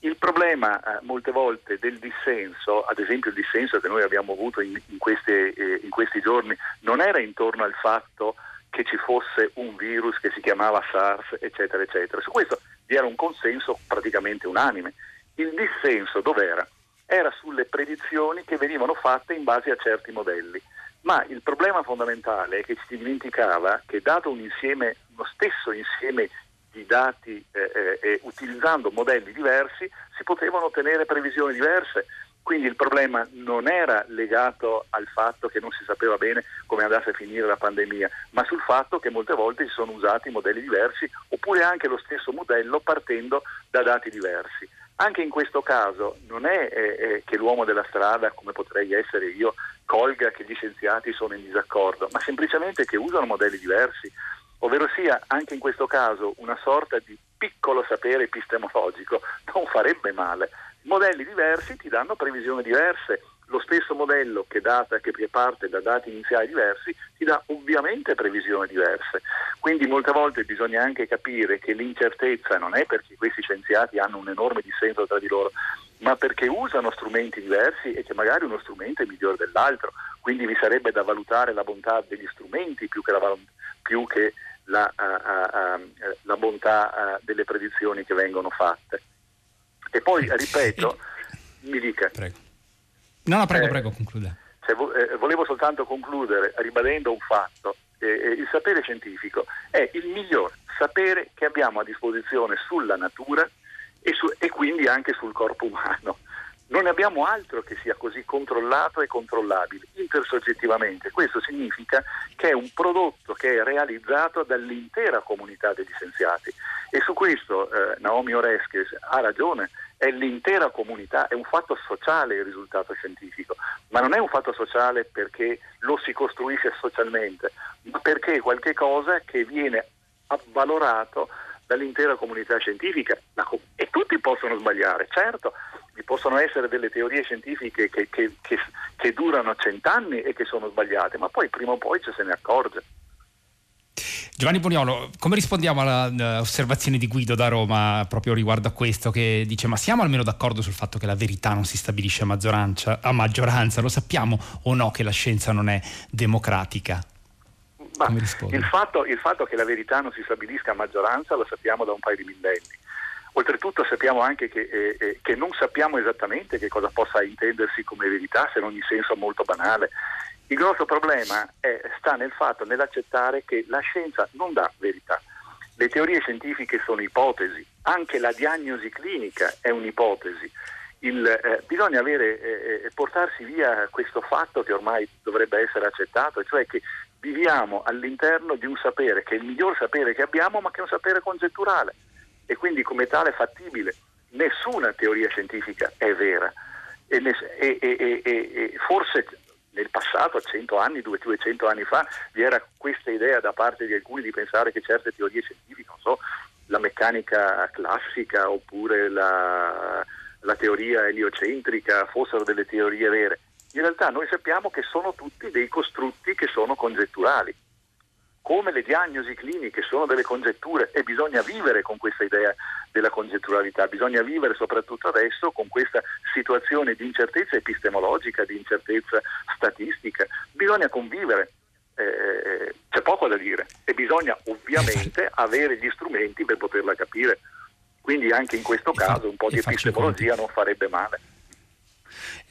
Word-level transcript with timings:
Il 0.00 0.16
problema 0.16 0.78
eh, 0.78 0.98
molte 1.02 1.32
volte 1.32 1.78
del 1.80 1.98
dissenso, 1.98 2.82
ad 2.82 2.98
esempio 3.00 3.30
il 3.30 3.36
dissenso 3.36 3.80
che 3.80 3.88
noi 3.88 4.02
abbiamo 4.02 4.32
avuto 4.32 4.60
in, 4.60 4.80
in, 4.86 4.98
queste, 4.98 5.52
eh, 5.52 5.80
in 5.82 5.90
questi 5.90 6.20
giorni, 6.20 6.56
non 6.80 7.00
era 7.00 7.18
intorno 7.18 7.64
al 7.64 7.74
fatto 7.74 8.36
che 8.70 8.84
ci 8.84 8.96
fosse 8.96 9.50
un 9.54 9.76
virus 9.76 10.18
che 10.18 10.30
si 10.30 10.40
chiamava 10.40 10.82
SARS, 10.90 11.36
eccetera, 11.40 11.82
eccetera. 11.82 12.22
Su 12.22 12.30
questo 12.30 12.58
vi 12.92 12.98
era 12.98 13.06
un 13.06 13.16
consenso 13.16 13.78
praticamente 13.86 14.46
unanime. 14.46 14.92
Il 15.36 15.54
dissenso 15.54 16.20
dov'era? 16.20 16.66
Era 17.06 17.32
sulle 17.40 17.64
predizioni 17.64 18.44
che 18.44 18.58
venivano 18.58 18.92
fatte 18.92 19.32
in 19.32 19.44
base 19.44 19.70
a 19.70 19.76
certi 19.76 20.12
modelli. 20.12 20.60
Ma 21.02 21.24
il 21.28 21.40
problema 21.40 21.82
fondamentale 21.82 22.58
è 22.58 22.62
che 22.62 22.76
si 22.86 22.96
dimenticava 22.96 23.82
che 23.86 24.00
dato 24.02 24.30
un 24.30 24.40
insieme, 24.40 24.96
lo 25.16 25.26
stesso 25.32 25.72
insieme 25.72 26.28
di 26.70 26.84
dati 26.84 27.42
eh, 27.52 27.98
eh, 28.00 28.20
utilizzando 28.24 28.90
modelli 28.90 29.32
diversi, 29.32 29.90
si 30.16 30.22
potevano 30.22 30.66
ottenere 30.66 31.06
previsioni 31.06 31.54
diverse. 31.54 32.06
Quindi 32.42 32.66
il 32.66 32.76
problema 32.76 33.26
non 33.32 33.68
era 33.68 34.04
legato 34.08 34.86
al 34.90 35.06
fatto 35.06 35.48
che 35.48 35.60
non 35.60 35.70
si 35.70 35.84
sapeva 35.84 36.16
bene 36.16 36.44
come 36.66 36.82
andasse 36.82 37.10
a 37.10 37.14
finire 37.14 37.46
la 37.46 37.56
pandemia, 37.56 38.10
ma 38.30 38.44
sul 38.44 38.60
fatto 38.60 38.98
che 38.98 39.10
molte 39.10 39.34
volte 39.34 39.64
si 39.66 39.70
sono 39.70 39.92
usati 39.92 40.30
modelli 40.30 40.60
diversi 40.60 41.08
oppure 41.28 41.62
anche 41.62 41.86
lo 41.86 41.98
stesso 41.98 42.32
modello 42.32 42.80
partendo 42.80 43.42
da 43.70 43.82
dati 43.82 44.10
diversi. 44.10 44.68
Anche 44.96 45.22
in 45.22 45.30
questo 45.30 45.62
caso 45.62 46.16
non 46.26 46.44
è 46.44 46.68
eh, 46.70 47.22
che 47.24 47.36
l'uomo 47.36 47.64
della 47.64 47.84
strada, 47.88 48.30
come 48.32 48.52
potrei 48.52 48.92
essere 48.92 49.26
io, 49.26 49.54
colga 49.84 50.30
che 50.30 50.44
gli 50.44 50.54
scienziati 50.54 51.12
sono 51.12 51.34
in 51.34 51.44
disaccordo, 51.44 52.08
ma 52.12 52.20
semplicemente 52.20 52.84
che 52.84 52.96
usano 52.96 53.26
modelli 53.26 53.58
diversi, 53.58 54.12
ovvero 54.58 54.88
sia 54.94 55.20
anche 55.28 55.54
in 55.54 55.60
questo 55.60 55.86
caso 55.86 56.34
una 56.36 56.58
sorta 56.62 56.98
di 56.98 57.16
piccolo 57.36 57.84
sapere 57.88 58.24
epistemologico 58.24 59.20
non 59.54 59.66
farebbe 59.66 60.12
male. 60.12 60.50
Modelli 60.82 61.24
diversi 61.24 61.76
ti 61.76 61.88
danno 61.88 62.16
previsioni 62.16 62.62
diverse 62.62 63.22
lo 63.52 63.60
stesso 63.60 63.94
modello 63.94 64.46
che, 64.48 64.60
data, 64.60 64.98
che 64.98 65.12
parte 65.30 65.68
da 65.68 65.80
dati 65.80 66.10
iniziali 66.10 66.46
diversi 66.46 66.96
ti 67.16 67.24
dà 67.24 67.40
ovviamente 67.46 68.14
previsioni 68.14 68.66
diverse. 68.66 69.20
Quindi 69.60 69.86
molte 69.86 70.10
volte 70.10 70.42
bisogna 70.44 70.82
anche 70.82 71.06
capire 71.06 71.58
che 71.58 71.74
l'incertezza 71.74 72.56
non 72.56 72.74
è 72.74 72.86
perché 72.86 73.14
questi 73.16 73.42
scienziati 73.42 73.98
hanno 73.98 74.16
un 74.16 74.30
enorme 74.30 74.62
dissenso 74.62 75.06
tra 75.06 75.18
di 75.18 75.28
loro, 75.28 75.52
ma 75.98 76.16
perché 76.16 76.46
usano 76.46 76.90
strumenti 76.92 77.42
diversi 77.42 77.92
e 77.92 78.02
che 78.02 78.14
magari 78.14 78.46
uno 78.46 78.58
strumento 78.58 79.02
è 79.02 79.06
migliore 79.06 79.36
dell'altro. 79.36 79.92
Quindi 80.20 80.46
vi 80.46 80.56
sarebbe 80.58 80.90
da 80.90 81.02
valutare 81.02 81.52
la 81.52 81.62
bontà 81.62 82.02
degli 82.08 82.26
strumenti 82.32 82.88
più 82.88 83.02
che 83.02 83.12
la, 83.12 83.36
più 83.82 84.06
che 84.06 84.32
la, 84.64 84.90
uh, 84.96 85.02
uh, 85.02 85.82
uh, 85.82 86.16
la 86.22 86.36
bontà 86.36 87.20
delle 87.22 87.44
predizioni 87.44 88.04
che 88.04 88.14
vengono 88.14 88.48
fatte. 88.48 89.02
E 89.92 90.00
poi, 90.00 90.26
ripeto, 90.34 90.98
mi 91.60 91.78
dica. 91.78 92.08
Prego. 92.08 92.36
No, 93.24 93.36
no, 93.36 93.46
prego, 93.46 93.66
eh, 93.66 93.68
prego, 93.68 93.90
concluda. 93.90 94.34
Cioè, 94.64 94.74
eh, 94.74 95.16
volevo 95.16 95.44
soltanto 95.44 95.84
concludere 95.84 96.54
ribadendo 96.56 97.12
un 97.12 97.18
fatto. 97.18 97.76
Eh, 97.98 98.06
il 98.06 98.48
sapere 98.50 98.82
scientifico 98.82 99.44
è 99.70 99.88
il 99.92 100.06
miglior 100.06 100.50
sapere 100.76 101.30
che 101.34 101.44
abbiamo 101.44 101.80
a 101.80 101.84
disposizione 101.84 102.56
sulla 102.66 102.96
natura 102.96 103.48
e, 104.00 104.12
su, 104.14 104.26
e 104.38 104.48
quindi 104.48 104.86
anche 104.88 105.12
sul 105.12 105.32
corpo 105.32 105.66
umano. 105.66 106.18
Non 106.72 106.86
abbiamo 106.86 107.26
altro 107.26 107.60
che 107.60 107.76
sia 107.82 107.94
così 107.94 108.24
controllato 108.24 109.02
e 109.02 109.06
controllabile 109.06 109.88
intersoggettivamente. 109.96 111.10
Questo 111.10 111.38
significa 111.38 112.02
che 112.34 112.48
è 112.48 112.52
un 112.54 112.70
prodotto 112.72 113.34
che 113.34 113.58
è 113.58 113.62
realizzato 113.62 114.42
dall'intera 114.42 115.20
comunità 115.20 115.74
degli 115.74 115.92
scienziati. 115.92 116.50
E 116.90 117.00
su 117.00 117.12
questo 117.12 117.70
eh, 117.70 117.96
Naomi 117.98 118.32
Oreskes 118.32 118.96
ha 119.00 119.20
ragione, 119.20 119.68
è 119.98 120.08
l'intera 120.10 120.70
comunità, 120.70 121.28
è 121.28 121.34
un 121.34 121.44
fatto 121.44 121.76
sociale 121.86 122.36
il 122.36 122.44
risultato 122.44 122.94
scientifico, 122.94 123.54
ma 123.90 124.00
non 124.00 124.14
è 124.14 124.18
un 124.18 124.28
fatto 124.28 124.54
sociale 124.54 125.04
perché 125.04 125.60
lo 125.80 125.98
si 126.02 126.14
costruisce 126.14 126.72
socialmente, 126.80 127.52
ma 127.82 127.98
perché 127.98 128.36
è 128.36 128.40
qualcosa 128.40 129.20
che 129.26 129.44
viene 129.44 129.84
avvalorato 130.28 131.28
dall'intera 131.72 132.16
comunità 132.16 132.58
scientifica 132.58 133.18
e 133.74 133.88
tutti 133.90 134.18
possono 134.20 134.58
sbagliare, 134.58 135.08
certo, 135.10 135.52
vi 135.94 136.02
possono 136.02 136.38
essere 136.38 136.68
delle 136.68 136.90
teorie 136.90 137.22
scientifiche 137.22 137.88
che, 137.88 138.08
che, 138.10 138.36
che, 138.40 138.58
che 138.96 139.12
durano 139.12 139.54
cent'anni 139.56 140.20
e 140.20 140.34
che 140.34 140.44
sono 140.44 140.68
sbagliate, 140.68 141.18
ma 141.18 141.28
poi 141.28 141.48
prima 141.48 141.72
o 141.72 141.78
poi 141.78 142.00
ci 142.02 142.10
se 142.14 142.22
ne 142.22 142.32
accorge. 142.32 142.82
Giovanni 144.34 144.60
Boniolo, 144.60 145.10
come 145.18 145.34
rispondiamo 145.34 145.82
all'osservazione 145.82 146.98
di 146.98 147.06
Guido 147.06 147.34
da 147.34 147.48
Roma 147.48 148.04
proprio 148.08 148.34
riguardo 148.34 148.66
a 148.66 148.72
questo 148.72 149.10
che 149.10 149.44
dice 149.46 149.66
ma 149.68 149.76
siamo 149.76 150.02
almeno 150.02 150.22
d'accordo 150.22 150.62
sul 150.62 150.72
fatto 150.72 150.98
che 150.98 151.06
la 151.06 151.14
verità 151.14 151.52
non 151.52 151.64
si 151.64 151.76
stabilisce 151.76 152.22
a 152.22 152.26
maggioranza, 152.26 152.98
a 153.02 153.12
maggioranza 153.12 153.80
lo 153.80 153.88
sappiamo 153.88 154.38
o 154.64 154.74
no 154.74 154.90
che 154.90 155.02
la 155.02 155.10
scienza 155.10 155.52
non 155.52 155.68
è 155.68 155.80
democratica? 156.10 157.00
Il 158.50 158.64
fatto, 158.64 159.04
il 159.04 159.18
fatto 159.18 159.44
che 159.44 159.56
la 159.56 159.64
verità 159.64 160.00
non 160.00 160.12
si 160.12 160.22
stabilisca 160.22 160.72
a 160.72 160.74
maggioranza 160.74 161.34
lo 161.34 161.46
sappiamo 161.48 161.84
da 161.84 161.92
un 161.92 161.98
paio 161.98 162.16
di 162.16 162.24
millenni. 162.24 162.80
Oltretutto 163.34 163.84
sappiamo 163.84 164.20
anche 164.20 164.48
che, 164.48 164.60
eh, 164.60 164.96
eh, 164.98 165.18
che, 165.22 165.34
non 165.34 165.50
sappiamo 165.52 165.98
esattamente 165.98 166.58
che 166.58 166.68
cosa 166.68 166.90
possa 166.92 167.22
intendersi 167.22 167.82
come 167.82 168.08
verità 168.08 168.50
se 168.52 168.60
non 168.60 168.72
in 168.72 168.82
senso 168.82 169.16
molto 169.16 169.42
banale. 169.42 169.90
Il 170.48 170.56
grosso 170.56 170.84
problema 170.84 171.48
è, 171.58 171.80
sta 171.98 172.14
nel 172.16 172.32
fatto, 172.32 172.64
nell'accettare 172.64 173.42
che 173.46 173.64
la 173.68 173.80
scienza 173.80 174.28
non 174.32 174.52
dà 174.52 174.70
verità. 174.76 175.20
Le 175.76 175.88
teorie 175.88 176.20
scientifiche 176.20 176.78
sono 176.84 177.00
ipotesi, 177.00 177.64
anche 177.82 178.18
la 178.18 178.32
diagnosi 178.32 178.90
clinica 178.90 179.54
è 179.62 179.70
un'ipotesi. 179.70 180.50
Il, 180.98 181.26
eh, 181.26 181.62
bisogna 181.66 182.00
avere, 182.00 182.40
eh, 182.40 182.82
eh 182.84 182.90
portarsi 182.94 183.44
via 183.44 183.88
questo 183.90 184.20
fatto 184.20 184.62
che 184.62 184.74
ormai 184.74 185.08
dovrebbe 185.22 185.60
essere 185.62 185.86
accettato, 185.86 186.44
cioè 186.44 186.66
che 186.66 186.82
viviamo 187.22 187.82
all'interno 187.84 188.56
di 188.56 188.66
un 188.66 188.76
sapere 188.82 189.22
che 189.22 189.36
è 189.36 189.38
il 189.38 189.44
miglior 189.44 189.76
sapere 189.76 190.12
che 190.12 190.22
abbiamo, 190.22 190.60
ma 190.60 190.72
che 190.72 190.78
è 190.78 190.82
un 190.82 190.88
sapere 190.88 191.20
congetturale 191.20 191.94
e 192.46 192.56
quindi 192.56 192.82
come 192.82 193.06
tale 193.06 193.30
fattibile. 193.32 193.94
Nessuna 194.30 194.92
teoria 194.92 195.28
scientifica 195.28 195.92
è 195.96 196.12
vera 196.14 196.52
e, 197.06 197.22
e, 197.58 197.78
e, 197.80 198.22
e 198.24 198.74
forse 198.86 199.26
nel 199.70 199.88
passato, 199.88 200.40
100 200.40 200.76
anni, 200.78 201.00
200 201.00 201.66
anni 201.66 201.84
fa, 201.84 202.06
vi 202.32 202.42
era 202.42 202.62
questa 202.76 203.10
idea 203.10 203.40
da 203.40 203.52
parte 203.52 203.86
di 203.86 203.94
alcuni 203.94 204.22
di 204.22 204.30
pensare 204.30 204.72
che 204.72 204.82
certe 204.82 205.12
teorie 205.14 205.42
scientifiche, 205.42 205.88
non 205.88 205.98
so, 206.00 206.18
la 206.66 206.78
meccanica 206.78 207.70
classica 207.72 208.50
oppure 208.50 209.08
la, 209.08 210.04
la 210.40 210.56
teoria 210.56 211.06
eliocentrica 211.06 212.06
fossero 212.06 212.42
delle 212.42 212.66
teorie 212.66 213.08
vere. 213.08 213.40
In 213.72 213.80
realtà 213.80 214.10
noi 214.10 214.26
sappiamo 214.28 214.70
che 214.70 214.82
sono 214.82 215.14
tutti 215.14 215.50
dei 215.50 215.68
costrutti 215.68 216.34
che 216.34 216.46
sono 216.46 216.74
congetturali 216.74 217.54
come 218.42 218.72
le 218.72 218.82
diagnosi 218.82 219.34
cliniche 219.34 219.82
sono 219.82 220.04
delle 220.04 220.22
congetture 220.22 220.90
e 220.92 221.04
bisogna 221.04 221.42
vivere 221.42 221.80
con 221.80 221.96
questa 221.96 222.24
idea 222.24 222.52
della 222.90 223.08
congetturalità, 223.08 223.86
bisogna 223.86 224.20
vivere 224.22 224.54
soprattutto 224.54 225.08
adesso 225.08 225.52
con 225.52 225.68
questa 225.68 226.02
situazione 226.34 226.94
di 226.94 227.06
incertezza 227.06 227.56
epistemologica, 227.56 228.44
di 228.44 228.56
incertezza 228.56 229.20
statistica, 229.54 230.26
bisogna 230.50 230.88
convivere. 230.88 231.52
Eh, 231.94 232.74
c'è 232.88 233.02
poco 233.02 233.28
da 233.28 233.36
dire 233.36 233.66
e 233.84 233.94
bisogna 233.94 234.36
ovviamente 234.46 235.30
avere 235.34 235.76
gli 235.76 235.88
strumenti 235.90 236.44
per 236.44 236.56
poterla 236.56 236.94
capire. 236.94 237.38
Quindi 238.00 238.32
anche 238.32 238.56
in 238.56 238.62
questo 238.62 238.90
caso 238.92 239.28
un 239.28 239.36
po' 239.36 239.50
di 239.50 239.58
epistemologia 239.58 240.34
non 240.34 240.48
farebbe 240.48 240.88
male 240.88 241.31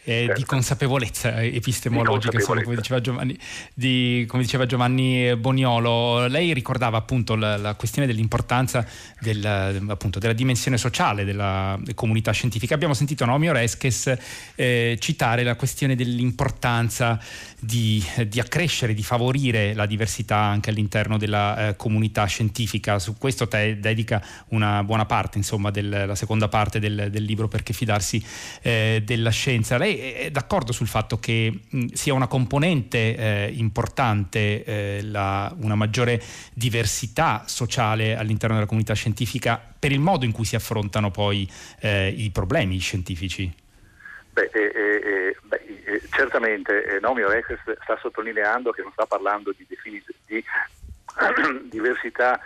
eh, 0.03 0.25
certo. 0.25 0.39
di 0.39 0.45
consapevolezza 0.45 1.41
epistemologica, 1.41 2.37
di 2.37 2.43
consapevolezza. 2.43 2.63
Come, 2.63 2.75
diceva 2.75 3.01
Giovanni, 3.01 3.37
di, 3.73 4.25
come, 4.27 4.41
diceva 4.43 4.65
Giovanni, 4.65 5.35
Boniolo. 5.35 6.27
Lei 6.27 6.53
ricordava 6.53 6.97
appunto 6.97 7.35
la, 7.35 7.57
la 7.57 7.75
questione 7.75 8.07
dell'importanza 8.07 8.85
del, 9.19 9.45
appunto, 9.87 10.19
della 10.19 10.33
dimensione 10.33 10.77
sociale 10.77 11.23
della 11.23 11.79
comunità 11.93 12.31
scientifica. 12.31 12.73
Abbiamo 12.73 12.93
sentito 12.93 13.25
Naomi 13.25 13.49
Oreskes 13.49 14.15
eh, 14.55 14.97
citare 14.99 15.43
la 15.43 15.55
questione 15.55 15.95
dell'importanza 15.95 17.19
di, 17.59 18.03
di, 18.27 18.39
accrescere, 18.39 18.93
di 18.93 19.03
favorire 19.03 19.73
la 19.73 19.85
diversità 19.85 20.37
anche 20.37 20.71
all'interno 20.71 21.17
della 21.17 21.69
eh, 21.69 21.75
comunità 21.75 22.25
scientifica. 22.25 22.97
Su 22.97 23.17
questo 23.17 23.47
te 23.47 23.79
dedica 23.79 24.23
una 24.49 24.83
buona 24.83 25.05
parte, 25.05 25.37
insomma, 25.37 25.69
del, 25.69 26.05
la 26.07 26.15
seconda 26.15 26.47
parte 26.47 26.79
del, 26.79 27.09
del 27.11 27.23
libro 27.23 27.47
Perché 27.47 27.73
fidarsi 27.73 28.23
eh, 28.61 29.03
della 29.05 29.29
scienza. 29.29 29.77
Lei 29.77 29.90
è 29.97 30.31
d'accordo 30.31 30.71
sul 30.71 30.87
fatto 30.87 31.19
che 31.19 31.61
mh, 31.69 31.85
sia 31.93 32.13
una 32.13 32.27
componente 32.27 33.15
eh, 33.15 33.51
importante 33.53 34.63
eh, 34.63 35.01
la, 35.03 35.53
una 35.59 35.75
maggiore 35.75 36.21
diversità 36.53 37.43
sociale 37.45 38.15
all'interno 38.15 38.55
della 38.55 38.67
comunità 38.67 38.93
scientifica 38.93 39.61
per 39.79 39.91
il 39.91 39.99
modo 39.99 40.25
in 40.25 40.31
cui 40.31 40.45
si 40.45 40.55
affrontano 40.55 41.11
poi 41.11 41.49
eh, 41.79 42.07
i 42.09 42.29
problemi 42.31 42.77
scientifici? 42.79 43.53
Beh, 44.33 44.49
eh, 44.53 44.61
eh, 44.61 45.37
beh, 45.41 45.61
eh, 45.85 46.01
certamente 46.09 46.85
eh, 46.85 46.99
Naomi 46.99 47.23
Orex 47.23 47.57
sta 47.83 47.97
sottolineando 47.99 48.71
che 48.71 48.81
non 48.81 48.91
sta 48.93 49.05
parlando 49.05 49.53
di, 49.55 49.67
di, 49.67 50.03
di 50.25 50.43
diversità 51.69 52.39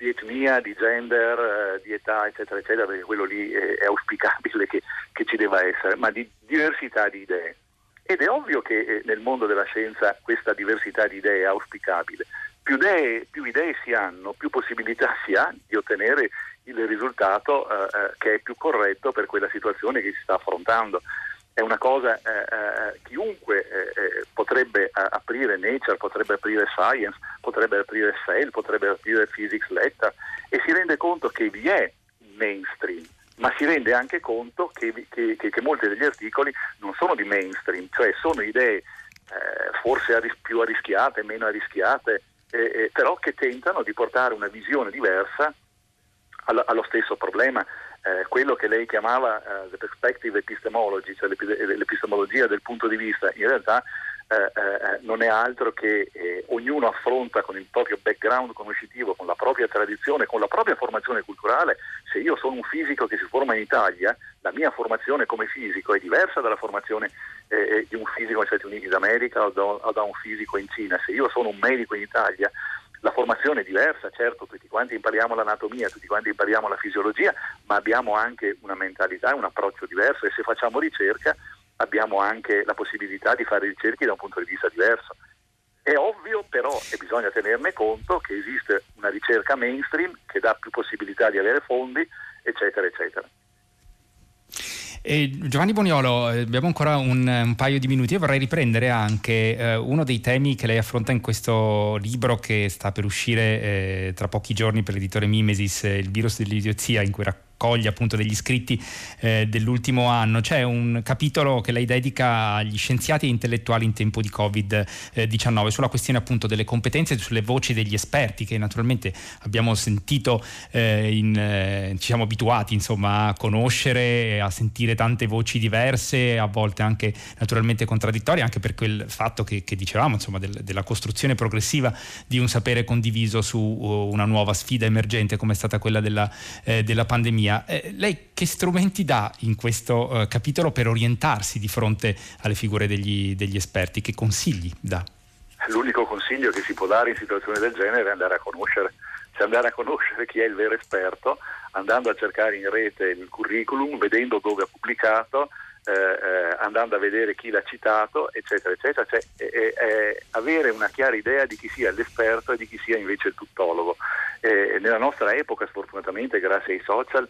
di 0.00 0.08
etnia, 0.08 0.60
di 0.60 0.74
gender, 0.74 1.38
eh, 1.38 1.82
di 1.84 1.92
età, 1.92 2.26
eccetera, 2.26 2.58
eccetera, 2.58 2.86
perché 2.86 3.02
quello 3.02 3.24
lì 3.24 3.50
è, 3.50 3.84
auspicabile 3.84 4.66
che, 4.66 4.82
che, 5.12 5.24
ci 5.26 5.36
debba 5.36 5.62
essere, 5.62 5.94
ma 5.96 6.10
di 6.10 6.28
diversità 6.38 7.10
di 7.10 7.20
idee. 7.20 7.56
Ed 8.02 8.22
è 8.22 8.30
ovvio 8.30 8.62
che 8.62 8.78
eh, 8.78 9.02
nel 9.04 9.20
mondo 9.20 9.44
della 9.44 9.64
scienza 9.64 10.16
questa 10.22 10.54
diversità 10.54 11.06
di 11.06 11.16
idee 11.16 11.42
è 11.42 11.44
auspicabile. 11.44 12.24
Più 12.62 12.76
idee, 12.76 13.26
più 13.30 13.44
idee 13.44 13.76
si 13.84 13.92
hanno, 13.92 14.32
più 14.32 14.48
possibilità 14.48 15.12
si 15.26 15.34
ha 15.34 15.54
di 15.66 15.76
ottenere 15.76 16.30
il 16.64 16.86
risultato 16.86 17.68
eh, 17.68 17.84
eh 17.84 18.12
che 18.16 18.34
è 18.34 18.38
più 18.38 18.54
corretto 18.56 19.12
per 19.12 19.26
quella 19.26 19.48
situazione 19.50 20.00
che 20.00 20.12
si 20.12 20.20
sta 20.22 20.34
affrontando 20.34 21.02
è 21.52 21.60
una 21.60 21.78
cosa 21.78 22.16
eh, 22.16 22.20
eh, 22.22 23.00
chiunque 23.02 23.68
eh, 23.68 23.80
eh 23.80 24.24
potrebbe 24.32 24.84
eh, 24.84 24.90
aprire 24.94 25.56
Nature, 25.56 25.96
potrebbe 25.96 26.34
aprire 26.34 26.66
Science, 26.66 27.18
potrebbe 27.40 27.78
aprire 27.78 28.14
Cell, 28.24 28.50
potrebbe 28.50 28.88
aprire 28.88 29.26
Physics 29.26 29.68
Letter 29.68 30.12
e 30.48 30.60
si 30.64 30.72
rende 30.72 30.96
conto 30.96 31.28
che 31.28 31.50
vi 31.50 31.68
è 31.68 31.92
mainstream, 32.36 33.04
ma 33.36 33.52
si 33.56 33.64
rende 33.64 33.92
anche 33.92 34.20
conto 34.20 34.70
che, 34.72 34.92
che, 35.08 35.36
che, 35.36 35.50
che 35.50 35.60
molti 35.60 35.88
degli 35.88 36.04
articoli 36.04 36.52
non 36.78 36.94
sono 36.94 37.14
di 37.14 37.24
mainstream, 37.24 37.88
cioè 37.92 38.12
sono 38.20 38.40
idee 38.40 38.76
eh, 38.76 38.82
forse 39.82 40.14
arris- 40.14 40.38
più 40.40 40.60
arrischiate, 40.60 41.22
meno 41.22 41.46
arrischiate, 41.46 42.22
però 42.92 43.14
che 43.14 43.32
tentano 43.32 43.84
di 43.84 43.92
portare 43.92 44.34
una 44.34 44.48
visione 44.48 44.90
diversa 44.90 45.54
allo 46.46 46.82
stesso 46.82 47.14
problema 47.14 47.64
eh, 48.02 48.24
quello 48.28 48.54
che 48.54 48.68
lei 48.68 48.86
chiamava 48.86 49.42
uh, 49.44 49.70
the 49.70 49.76
perspective 49.76 50.38
epistemology, 50.38 51.14
cioè 51.14 51.28
l'epistemologia 51.28 52.46
del 52.46 52.62
punto 52.62 52.88
di 52.88 52.96
vista, 52.96 53.30
in 53.34 53.48
realtà 53.48 53.82
eh, 54.32 54.36
eh, 54.36 54.98
non 55.00 55.22
è 55.22 55.26
altro 55.26 55.72
che 55.72 56.08
eh, 56.12 56.44
ognuno 56.50 56.86
affronta 56.86 57.42
con 57.42 57.56
il 57.56 57.66
proprio 57.68 57.98
background 58.00 58.52
conoscitivo, 58.52 59.14
con 59.14 59.26
la 59.26 59.34
propria 59.34 59.66
tradizione, 59.66 60.26
con 60.26 60.38
la 60.38 60.46
propria 60.46 60.76
formazione 60.76 61.22
culturale. 61.22 61.78
Se 62.12 62.20
io 62.20 62.36
sono 62.36 62.54
un 62.54 62.62
fisico 62.62 63.08
che 63.08 63.16
si 63.16 63.24
forma 63.24 63.56
in 63.56 63.62
Italia, 63.62 64.16
la 64.42 64.52
mia 64.52 64.70
formazione 64.70 65.26
come 65.26 65.46
fisico 65.46 65.94
è 65.94 65.98
diversa 65.98 66.40
dalla 66.40 66.54
formazione 66.54 67.10
eh, 67.48 67.84
di 67.88 67.96
un 67.96 68.04
fisico 68.04 68.38
negli 68.38 68.46
Stati 68.46 68.66
Uniti 68.66 68.86
d'America 68.86 69.44
o 69.46 69.50
da, 69.50 69.64
o 69.64 69.90
da 69.90 70.02
un 70.02 70.12
fisico 70.22 70.56
in 70.58 70.68
Cina. 70.68 70.96
Se 71.04 71.10
io 71.10 71.28
sono 71.28 71.48
un 71.48 71.58
medico 71.60 71.96
in 71.96 72.02
Italia, 72.02 72.48
la 73.00 73.12
formazione 73.12 73.62
è 73.62 73.64
diversa, 73.64 74.10
certo, 74.10 74.46
tutti 74.46 74.68
quanti 74.68 74.94
impariamo 74.94 75.34
l'anatomia, 75.34 75.88
tutti 75.88 76.06
quanti 76.06 76.28
impariamo 76.28 76.68
la 76.68 76.76
fisiologia, 76.76 77.32
ma 77.64 77.76
abbiamo 77.76 78.14
anche 78.14 78.56
una 78.60 78.74
mentalità, 78.74 79.34
un 79.34 79.44
approccio 79.44 79.86
diverso 79.86 80.26
e 80.26 80.30
se 80.34 80.42
facciamo 80.42 80.78
ricerca 80.78 81.34
abbiamo 81.76 82.18
anche 82.18 82.62
la 82.64 82.74
possibilità 82.74 83.34
di 83.34 83.44
fare 83.44 83.68
ricerche 83.68 84.04
da 84.04 84.12
un 84.12 84.18
punto 84.18 84.40
di 84.40 84.50
vista 84.50 84.68
diverso. 84.68 85.16
È 85.82 85.96
ovvio 85.96 86.44
però, 86.48 86.78
e 86.92 86.96
bisogna 86.98 87.30
tenerne 87.30 87.72
conto, 87.72 88.18
che 88.18 88.36
esiste 88.36 88.84
una 88.96 89.08
ricerca 89.08 89.56
mainstream 89.56 90.12
che 90.26 90.38
dà 90.38 90.54
più 90.54 90.70
possibilità 90.70 91.30
di 91.30 91.38
avere 91.38 91.60
fondi, 91.60 92.06
eccetera, 92.42 92.86
eccetera. 92.86 93.26
E 95.02 95.30
Giovanni 95.44 95.72
Boniolo, 95.72 96.30
eh, 96.30 96.40
abbiamo 96.40 96.66
ancora 96.66 96.98
un, 96.98 97.26
un, 97.26 97.54
paio 97.54 97.78
di 97.78 97.86
minuti. 97.86 98.12
Io 98.12 98.18
vorrei 98.18 98.38
riprendere 98.38 98.90
anche 98.90 99.56
eh, 99.56 99.76
uno 99.76 100.04
dei 100.04 100.20
temi 100.20 100.54
che 100.56 100.66
lei 100.66 100.76
affronta 100.76 101.10
in 101.10 101.20
questo 101.20 101.96
libro 101.96 102.36
che 102.36 102.68
sta 102.68 102.92
per 102.92 103.06
uscire 103.06 103.62
eh, 103.62 104.12
tra 104.14 104.28
pochi 104.28 104.52
giorni 104.52 104.82
per 104.82 104.94
l'editore 104.94 105.26
Mimesis, 105.26 105.84
eh, 105.84 105.98
Il 105.98 106.10
virus 106.10 106.38
dell'idiozia, 106.38 107.00
in 107.00 107.12
cui 107.12 107.24
racconta 107.24 107.49
raccoglie 107.60 107.88
appunto 107.88 108.16
degli 108.16 108.34
scritti 108.34 108.82
eh, 109.18 109.46
dell'ultimo 109.46 110.06
anno. 110.06 110.40
C'è 110.40 110.62
un 110.62 111.02
capitolo 111.04 111.60
che 111.60 111.72
lei 111.72 111.84
dedica 111.84 112.54
agli 112.54 112.78
scienziati 112.78 113.26
e 113.26 113.28
intellettuali 113.28 113.84
in 113.84 113.92
tempo 113.92 114.22
di 114.22 114.30
Covid-19 114.34 115.66
sulla 115.68 115.88
questione 115.88 116.18
appunto 116.18 116.46
delle 116.46 116.64
competenze 116.64 117.14
e 117.14 117.18
sulle 117.18 117.42
voci 117.42 117.74
degli 117.74 117.92
esperti 117.92 118.46
che 118.46 118.56
naturalmente 118.56 119.12
abbiamo 119.40 119.74
sentito, 119.74 120.42
eh, 120.70 121.14
in, 121.14 121.36
eh, 121.36 121.94
ci 121.98 122.06
siamo 122.06 122.22
abituati 122.22 122.72
insomma 122.72 123.28
a 123.28 123.34
conoscere, 123.34 124.40
a 124.40 124.48
sentire 124.48 124.94
tante 124.94 125.26
voci 125.26 125.58
diverse, 125.58 126.38
a 126.38 126.46
volte 126.46 126.82
anche 126.82 127.12
naturalmente 127.38 127.84
contraddittorie, 127.84 128.42
anche 128.42 128.60
per 128.60 128.74
quel 128.74 129.04
fatto 129.06 129.44
che, 129.44 129.64
che 129.64 129.76
dicevamo 129.76 130.14
insomma 130.14 130.38
del, 130.38 130.60
della 130.62 130.82
costruzione 130.82 131.34
progressiva 131.34 131.94
di 132.26 132.38
un 132.38 132.48
sapere 132.48 132.84
condiviso 132.84 133.42
su 133.42 133.58
uh, 133.58 134.08
una 134.10 134.24
nuova 134.24 134.54
sfida 134.54 134.86
emergente 134.86 135.36
come 135.36 135.52
è 135.52 135.56
stata 135.56 135.78
quella 135.78 136.00
della, 136.00 136.30
eh, 136.64 136.82
della 136.82 137.04
pandemia 137.04 137.49
pandemia, 137.50 137.64
eh, 137.66 137.92
lei 137.96 138.30
che 138.32 138.46
strumenti 138.46 139.04
dà 139.04 139.32
in 139.40 139.56
questo 139.56 140.22
eh, 140.22 140.28
capitolo 140.28 140.70
per 140.70 140.86
orientarsi 140.86 141.58
di 141.58 141.68
fronte 141.68 142.16
alle 142.42 142.54
figure 142.54 142.86
degli, 142.86 143.34
degli 143.34 143.56
esperti? 143.56 144.00
Che 144.00 144.14
consigli 144.14 144.70
dà? 144.78 145.02
L'unico 145.68 146.04
consiglio 146.06 146.50
che 146.50 146.60
si 146.60 146.72
può 146.72 146.86
dare 146.86 147.10
in 147.10 147.16
situazioni 147.16 147.58
del 147.58 147.72
genere 147.72 148.08
è 148.08 148.12
andare 148.12 148.34
a 148.34 148.38
conoscere, 148.38 148.94
cioè 149.32 149.44
andare 149.44 149.68
a 149.68 149.72
conoscere 149.72 150.26
chi 150.26 150.40
è 150.40 150.46
il 150.46 150.54
vero 150.54 150.74
esperto, 150.74 151.38
andando 151.72 152.10
a 152.10 152.14
cercare 152.14 152.56
in 152.56 152.70
rete 152.70 153.10
il 153.10 153.28
curriculum, 153.28 153.98
vedendo 153.98 154.40
dove 154.42 154.62
ha 154.62 154.68
pubblicato, 154.70 155.50
eh, 155.84 155.92
eh, 155.92 156.56
andando 156.60 156.96
a 156.96 156.98
vedere 156.98 157.34
chi 157.34 157.50
l'ha 157.50 157.62
citato, 157.62 158.32
eccetera, 158.32 158.74
eccetera, 158.74 159.06
cioè 159.08 159.20
eh, 159.38 159.74
eh, 159.76 160.22
avere 160.32 160.70
una 160.70 160.88
chiara 160.88 161.16
idea 161.16 161.46
di 161.46 161.56
chi 161.56 161.68
sia 161.68 161.90
l'esperto 161.90 162.52
e 162.52 162.56
di 162.56 162.68
chi 162.68 162.78
sia 162.78 162.96
invece 162.96 163.28
il 163.28 163.34
tuttologo. 163.34 163.96
Nella 164.40 164.96
nostra 164.96 165.34
epoca, 165.34 165.66
sfortunatamente, 165.66 166.40
grazie 166.40 166.72
ai 166.72 166.82
social, 166.82 167.28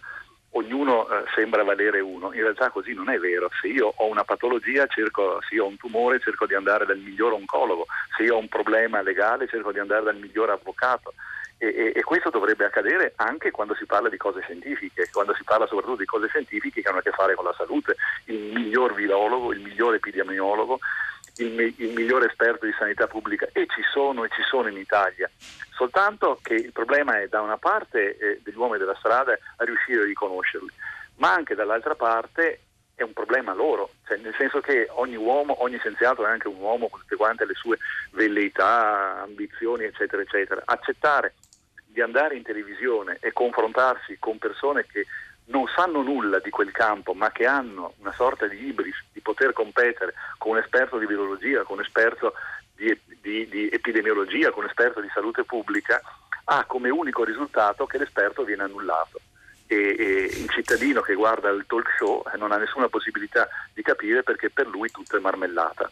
ognuno 0.51 1.09
eh, 1.09 1.25
sembra 1.35 1.63
valere 1.63 2.01
uno, 2.01 2.33
in 2.33 2.41
realtà 2.41 2.71
così 2.71 2.93
non 2.93 3.09
è 3.09 3.19
vero, 3.19 3.51
se 3.61 3.69
io 3.69 3.93
ho 3.95 4.07
una 4.07 4.25
patologia, 4.25 4.87
cerco, 4.87 5.41
se 5.49 5.57
io 5.57 5.65
ho 5.65 5.69
un 5.69 5.77
tumore 5.77 6.21
cerco 6.21 6.47
di 6.47 6.55
andare 6.55 6.87
dal 6.87 6.99
miglior 6.99 7.33
oncologo, 7.33 7.87
se 8.17 8.25
io 8.25 8.37
ho 8.37 8.39
un 8.39 8.49
problema 8.49 9.03
legale 9.03 9.47
cerco 9.47 9.73
di 9.73 9.79
andare 9.79 10.05
dal 10.05 10.17
miglior 10.17 10.51
avvocato, 10.51 11.15
e, 11.63 11.67
e, 11.67 11.93
e, 11.95 12.03
questo 12.03 12.31
dovrebbe 12.31 12.65
accadere 12.65 13.13
anche 13.17 13.51
quando 13.51 13.75
si 13.75 13.85
parla 13.85 14.09
di 14.09 14.17
cose 14.17 14.41
scientifiche, 14.41 15.11
quando 15.13 15.35
si 15.35 15.45
parla 15.45 15.67
soprattutto 15.67 15.99
di 15.99 16.07
cose 16.07 16.27
scientifiche 16.29 16.81
che 16.81 16.89
hanno 16.89 16.99
a 16.99 17.03
che 17.03 17.11
fare 17.11 17.35
con 17.35 17.45
la 17.45 17.55
salute. 17.55 17.97
Epidemiologo, 20.31 20.79
il, 21.37 21.75
il 21.77 21.93
miglior 21.93 22.25
esperto 22.25 22.67
di 22.67 22.75
sanità 22.79 23.07
pubblica 23.07 23.49
e 23.53 23.67
ci 23.67 23.83
sono 23.93 24.25
e 24.25 24.29
ci 24.29 24.43
sono 24.43 24.69
in 24.69 24.77
Italia. 24.77 25.31
Soltanto 25.75 26.39
che 26.43 26.55
il 26.55 26.73
problema 26.73 27.21
è 27.21 27.29
da 27.29 27.41
una 27.41 27.57
parte 27.57 28.17
eh, 28.17 28.41
degli 28.43 28.57
uomini 28.57 28.79
della 28.79 28.97
strada 28.97 29.33
a 29.33 29.65
riuscire 29.65 30.03
a 30.03 30.05
riconoscerli, 30.05 30.71
ma 31.17 31.33
anche 31.33 31.55
dall'altra 31.55 31.95
parte 31.95 32.61
è 32.95 33.03
un 33.03 33.13
problema 33.15 33.55
loro, 33.55 33.93
cioè, 34.07 34.19
nel 34.19 34.35
senso 34.37 34.61
che 34.61 34.87
ogni 34.91 35.17
uomo, 35.17 35.63
ogni 35.63 35.79
scienziato 35.79 36.27
è 36.27 36.29
anche 36.29 36.49
un 36.49 36.61
uomo 36.61 36.89
con 36.89 37.01
tutte 37.01 37.17
quante 37.17 37.47
le 37.47 37.55
sue 37.55 37.79
velleità, 38.11 39.23
ambizioni, 39.23 39.85
eccetera, 39.85 40.21
eccetera. 40.21 40.61
Accettare 40.67 41.33
di 41.87 42.03
andare 42.03 42.37
in 42.37 42.43
televisione 42.43 43.17
e 43.21 43.33
confrontarsi 43.33 44.19
con 44.19 44.37
persone 44.37 44.85
che 44.85 45.07
non 45.47 45.67
sanno 45.75 46.03
nulla 46.03 46.41
di 46.41 46.51
quel 46.51 46.73
campo, 46.73 47.15
ma 47.15 47.31
che 47.33 47.47
hanno 47.47 47.95
una 48.01 48.13
sorta 48.13 48.47
di 48.47 48.67
ibris 48.67 48.97
poter 49.31 49.53
competere 49.53 50.15
con 50.39 50.53
un 50.53 50.59
esperto 50.59 50.99
di 50.99 51.07
virologia, 51.07 51.63
con 51.63 51.79
un 51.79 51.85
esperto 51.85 52.35
di, 52.75 52.99
di, 53.21 53.49
di 53.49 53.69
epidemiologia, 53.71 54.51
con 54.51 54.65
un 54.65 54.69
esperto 54.69 55.01
di 55.01 55.09
salute 55.15 55.45
pubblica, 55.45 56.01
ha 56.45 56.65
come 56.65 56.91
unico 56.91 57.23
risultato 57.23 57.87
che 57.87 57.99
l'esperto 57.99 58.43
viene 58.43 58.65
annullato. 58.65 59.21
E, 59.67 59.77
e, 59.77 60.05
il 60.25 60.51
cittadino 60.51 61.01
che 61.01 61.15
guarda 61.15 61.49
il 61.51 61.65
talk 61.67 61.95
show 61.97 62.25
non 62.37 62.51
ha 62.51 62.57
nessuna 62.57 62.89
possibilità 62.89 63.49
di 63.73 63.83
capire 63.83 64.25
perché 64.25 64.51
per 64.51 64.67
lui 64.67 64.91
tutto 64.91 65.17
è 65.17 65.21
marmellata. 65.21 65.89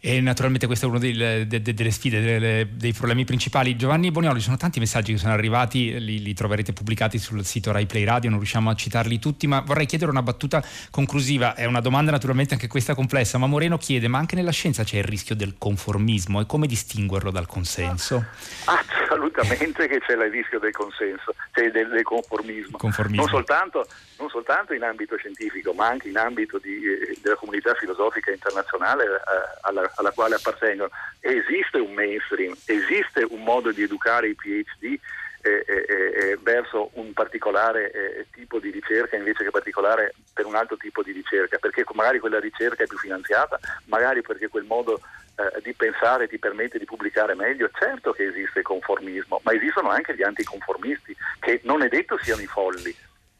E 0.00 0.20
naturalmente 0.20 0.66
questa 0.66 0.86
è 0.86 0.88
una 0.88 1.00
delle, 1.00 1.46
delle 1.48 1.90
sfide, 1.90 2.20
delle, 2.20 2.68
dei 2.70 2.92
problemi 2.92 3.24
principali. 3.24 3.74
Giovanni 3.74 4.12
Boniolo, 4.12 4.38
ci 4.38 4.44
sono 4.44 4.56
tanti 4.56 4.78
messaggi 4.78 5.12
che 5.12 5.18
sono 5.18 5.32
arrivati, 5.32 5.98
li, 5.98 6.22
li, 6.22 6.34
troverete 6.34 6.72
pubblicati 6.72 7.18
sul 7.18 7.44
sito 7.44 7.72
Rai 7.72 7.86
Play 7.86 8.04
Radio, 8.04 8.30
non 8.30 8.38
riusciamo 8.38 8.70
a 8.70 8.74
citarli 8.74 9.18
tutti, 9.18 9.48
ma 9.48 9.60
vorrei 9.60 9.86
chiedere 9.86 10.12
una 10.12 10.22
battuta 10.22 10.62
conclusiva. 10.90 11.54
È 11.54 11.64
una 11.64 11.80
domanda 11.80 12.12
naturalmente 12.12 12.54
anche 12.54 12.68
questa 12.68 12.94
complessa, 12.94 13.38
ma 13.38 13.46
Moreno 13.46 13.76
chiede, 13.76 14.06
ma 14.06 14.18
anche 14.18 14.36
nella 14.36 14.52
scienza 14.52 14.84
c'è 14.84 14.98
il 14.98 15.04
rischio 15.04 15.34
del 15.34 15.56
conformismo 15.58 16.40
e 16.40 16.46
come 16.46 16.68
distinguerlo 16.68 17.32
dal 17.32 17.46
consenso? 17.46 18.24
Assolutamente 18.66 19.88
che 19.88 19.98
c'è 19.98 20.12
il 20.12 20.30
rischio 20.30 20.60
del 20.60 20.72
consenso, 20.72 21.34
cioè 21.52 21.70
del, 21.70 21.88
del 21.88 22.02
conformismo. 22.02 22.76
conformismo. 22.76 23.22
Non, 23.22 23.30
soltanto, 23.30 23.86
non, 24.18 24.28
soltanto, 24.28 24.74
in 24.74 24.82
ambito 24.84 25.16
scientifico, 25.16 25.72
ma 25.72 25.88
anche 25.88 26.08
in 26.08 26.18
ambito 26.18 26.58
di, 26.58 26.84
eh, 26.84 27.18
della 27.20 27.34
comunità 27.34 27.74
filosofica 27.74 28.30
internazionale 28.30 29.04
eh, 29.04 29.58
alla, 29.62 29.87
alla 29.96 30.10
quale 30.10 30.36
appartengono. 30.36 30.90
Esiste 31.20 31.78
un 31.78 31.92
mainstream, 31.92 32.54
esiste 32.66 33.26
un 33.28 33.42
modo 33.42 33.70
di 33.72 33.82
educare 33.82 34.28
i 34.28 34.34
PhD 34.34 34.98
eh, 35.40 35.64
eh, 35.66 35.84
eh, 35.88 36.38
verso 36.42 36.90
un 36.94 37.12
particolare 37.12 37.90
eh, 37.92 38.26
tipo 38.32 38.58
di 38.58 38.70
ricerca 38.70 39.16
invece 39.16 39.44
che 39.44 39.50
particolare 39.50 40.14
per 40.34 40.46
un 40.46 40.56
altro 40.56 40.76
tipo 40.76 41.02
di 41.02 41.12
ricerca, 41.12 41.58
perché 41.58 41.84
magari 41.92 42.18
quella 42.18 42.40
ricerca 42.40 42.82
è 42.82 42.86
più 42.86 42.98
finanziata, 42.98 43.58
magari 43.84 44.20
perché 44.20 44.48
quel 44.48 44.64
modo 44.64 45.00
eh, 45.36 45.60
di 45.62 45.72
pensare 45.74 46.26
ti 46.28 46.38
permette 46.38 46.78
di 46.78 46.84
pubblicare 46.84 47.34
meglio. 47.34 47.70
Certo 47.78 48.12
che 48.12 48.24
esiste 48.24 48.58
il 48.58 48.64
conformismo, 48.64 49.40
ma 49.44 49.52
esistono 49.52 49.90
anche 49.90 50.14
gli 50.16 50.22
anticonformisti, 50.22 51.16
che 51.38 51.60
non 51.62 51.82
è 51.82 51.88
detto 51.88 52.18
siano 52.18 52.42
i 52.42 52.46
folli, 52.46 52.94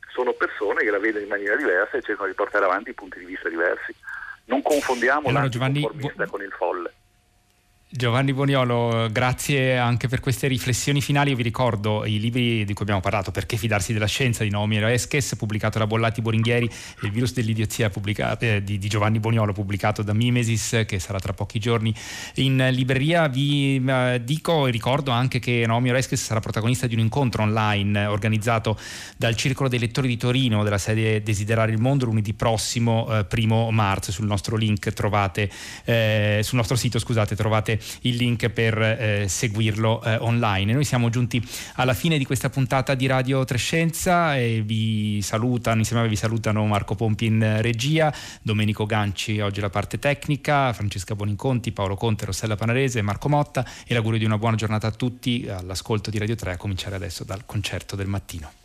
sono 0.06 0.32
persone 0.32 0.82
che 0.82 0.90
la 0.90 0.98
vedono 0.98 1.24
in 1.24 1.30
maniera 1.30 1.56
diversa 1.56 1.96
e 1.96 2.02
cercano 2.02 2.28
di 2.28 2.34
portare 2.34 2.64
avanti 2.64 2.92
punti 2.92 3.18
di 3.18 3.24
vista 3.24 3.48
diversi. 3.48 3.94
Non 4.48 4.62
confondiamo 4.62 5.28
allora, 5.28 5.48
Giovanni... 5.48 5.82
con 5.82 6.42
il 6.42 6.52
folle. 6.56 6.92
Giovanni 7.90 8.34
Boniolo, 8.34 9.08
grazie 9.10 9.78
anche 9.78 10.08
per 10.08 10.20
queste 10.20 10.46
riflessioni 10.46 11.00
finali. 11.00 11.30
Io 11.30 11.36
vi 11.36 11.42
ricordo 11.42 12.04
i 12.04 12.20
libri 12.20 12.66
di 12.66 12.74
cui 12.74 12.82
abbiamo 12.82 13.00
parlato, 13.00 13.30
Perché 13.30 13.56
fidarsi 13.56 13.94
della 13.94 14.04
scienza 14.04 14.44
di 14.44 14.50
Naomi 14.50 14.76
Esches, 14.92 15.36
pubblicato 15.36 15.78
da 15.78 15.86
Bollati 15.86 16.20
Boringhieri, 16.20 16.66
e 16.66 17.06
Il 17.06 17.10
virus 17.10 17.32
dell'idiozia 17.32 17.90
eh, 18.40 18.62
di, 18.62 18.76
di, 18.76 18.88
Giovanni 18.88 19.20
Boniolo, 19.20 19.54
pubblicato 19.54 20.02
da 20.02 20.12
Mimesis, 20.12 20.84
che 20.86 20.98
sarà 20.98 21.18
tra 21.18 21.32
pochi 21.32 21.58
giorni 21.58 21.94
in 22.34 22.68
libreria. 22.72 23.26
Vi 23.26 23.82
eh, 23.82 24.20
dico 24.22 24.66
e 24.66 24.70
ricordo 24.70 25.10
anche 25.10 25.38
che 25.38 25.64
Naomi 25.66 25.90
Esches 25.90 26.22
sarà 26.22 26.40
protagonista 26.40 26.86
di 26.86 26.92
un 26.92 27.00
incontro 27.00 27.42
online 27.42 28.04
organizzato 28.04 28.78
dal 29.16 29.34
Circolo 29.34 29.70
dei 29.70 29.78
Lettori 29.78 30.08
di 30.08 30.18
Torino 30.18 30.62
della 30.62 30.76
sede 30.76 31.22
Desiderare 31.22 31.72
il 31.72 31.80
Mondo 31.80 32.04
lunedì 32.04 32.34
prossimo, 32.34 33.08
eh, 33.10 33.24
primo 33.24 33.70
marzo. 33.70 34.12
Sul 34.12 34.26
nostro 34.26 34.56
link 34.56 34.92
trovate, 34.92 35.50
eh, 35.86 36.40
sul 36.42 36.58
nostro 36.58 36.76
sito 36.76 36.98
scusate, 36.98 37.34
trovate 37.34 37.77
il 38.02 38.16
link 38.16 38.48
per 38.50 38.80
eh, 38.80 39.26
seguirlo 39.28 40.02
eh, 40.02 40.16
online. 40.16 40.72
Noi 40.72 40.84
siamo 40.84 41.10
giunti 41.10 41.42
alla 41.74 41.94
fine 41.94 42.18
di 42.18 42.24
questa 42.24 42.50
puntata 42.50 42.94
di 42.94 43.06
Radio 43.06 43.44
Trescenza 43.44 44.36
e 44.36 44.62
vi 44.64 45.20
salutano, 45.22 45.78
insieme 45.78 46.02
a 46.02 46.04
me 46.04 46.10
vi 46.10 46.16
salutano 46.16 46.64
Marco 46.66 46.94
Pompi 46.94 47.26
in 47.26 47.58
regia, 47.60 48.12
Domenico 48.42 48.86
Ganci 48.86 49.40
oggi 49.40 49.60
la 49.60 49.70
parte 49.70 49.98
tecnica, 49.98 50.72
Francesca 50.72 51.14
Boninconti, 51.14 51.72
Paolo 51.72 51.94
Conte, 51.94 52.26
Rossella 52.26 52.56
Panarese, 52.56 53.02
Marco 53.02 53.28
Motta 53.28 53.64
e 53.86 53.94
l'augurio 53.94 54.18
di 54.18 54.24
una 54.24 54.38
buona 54.38 54.56
giornata 54.56 54.86
a 54.86 54.92
tutti 54.92 55.46
all'ascolto 55.48 56.10
di 56.10 56.18
Radio 56.18 56.34
3 56.34 56.52
a 56.52 56.56
cominciare 56.56 56.96
adesso 56.96 57.24
dal 57.24 57.44
concerto 57.46 57.96
del 57.96 58.06
mattino. 58.06 58.57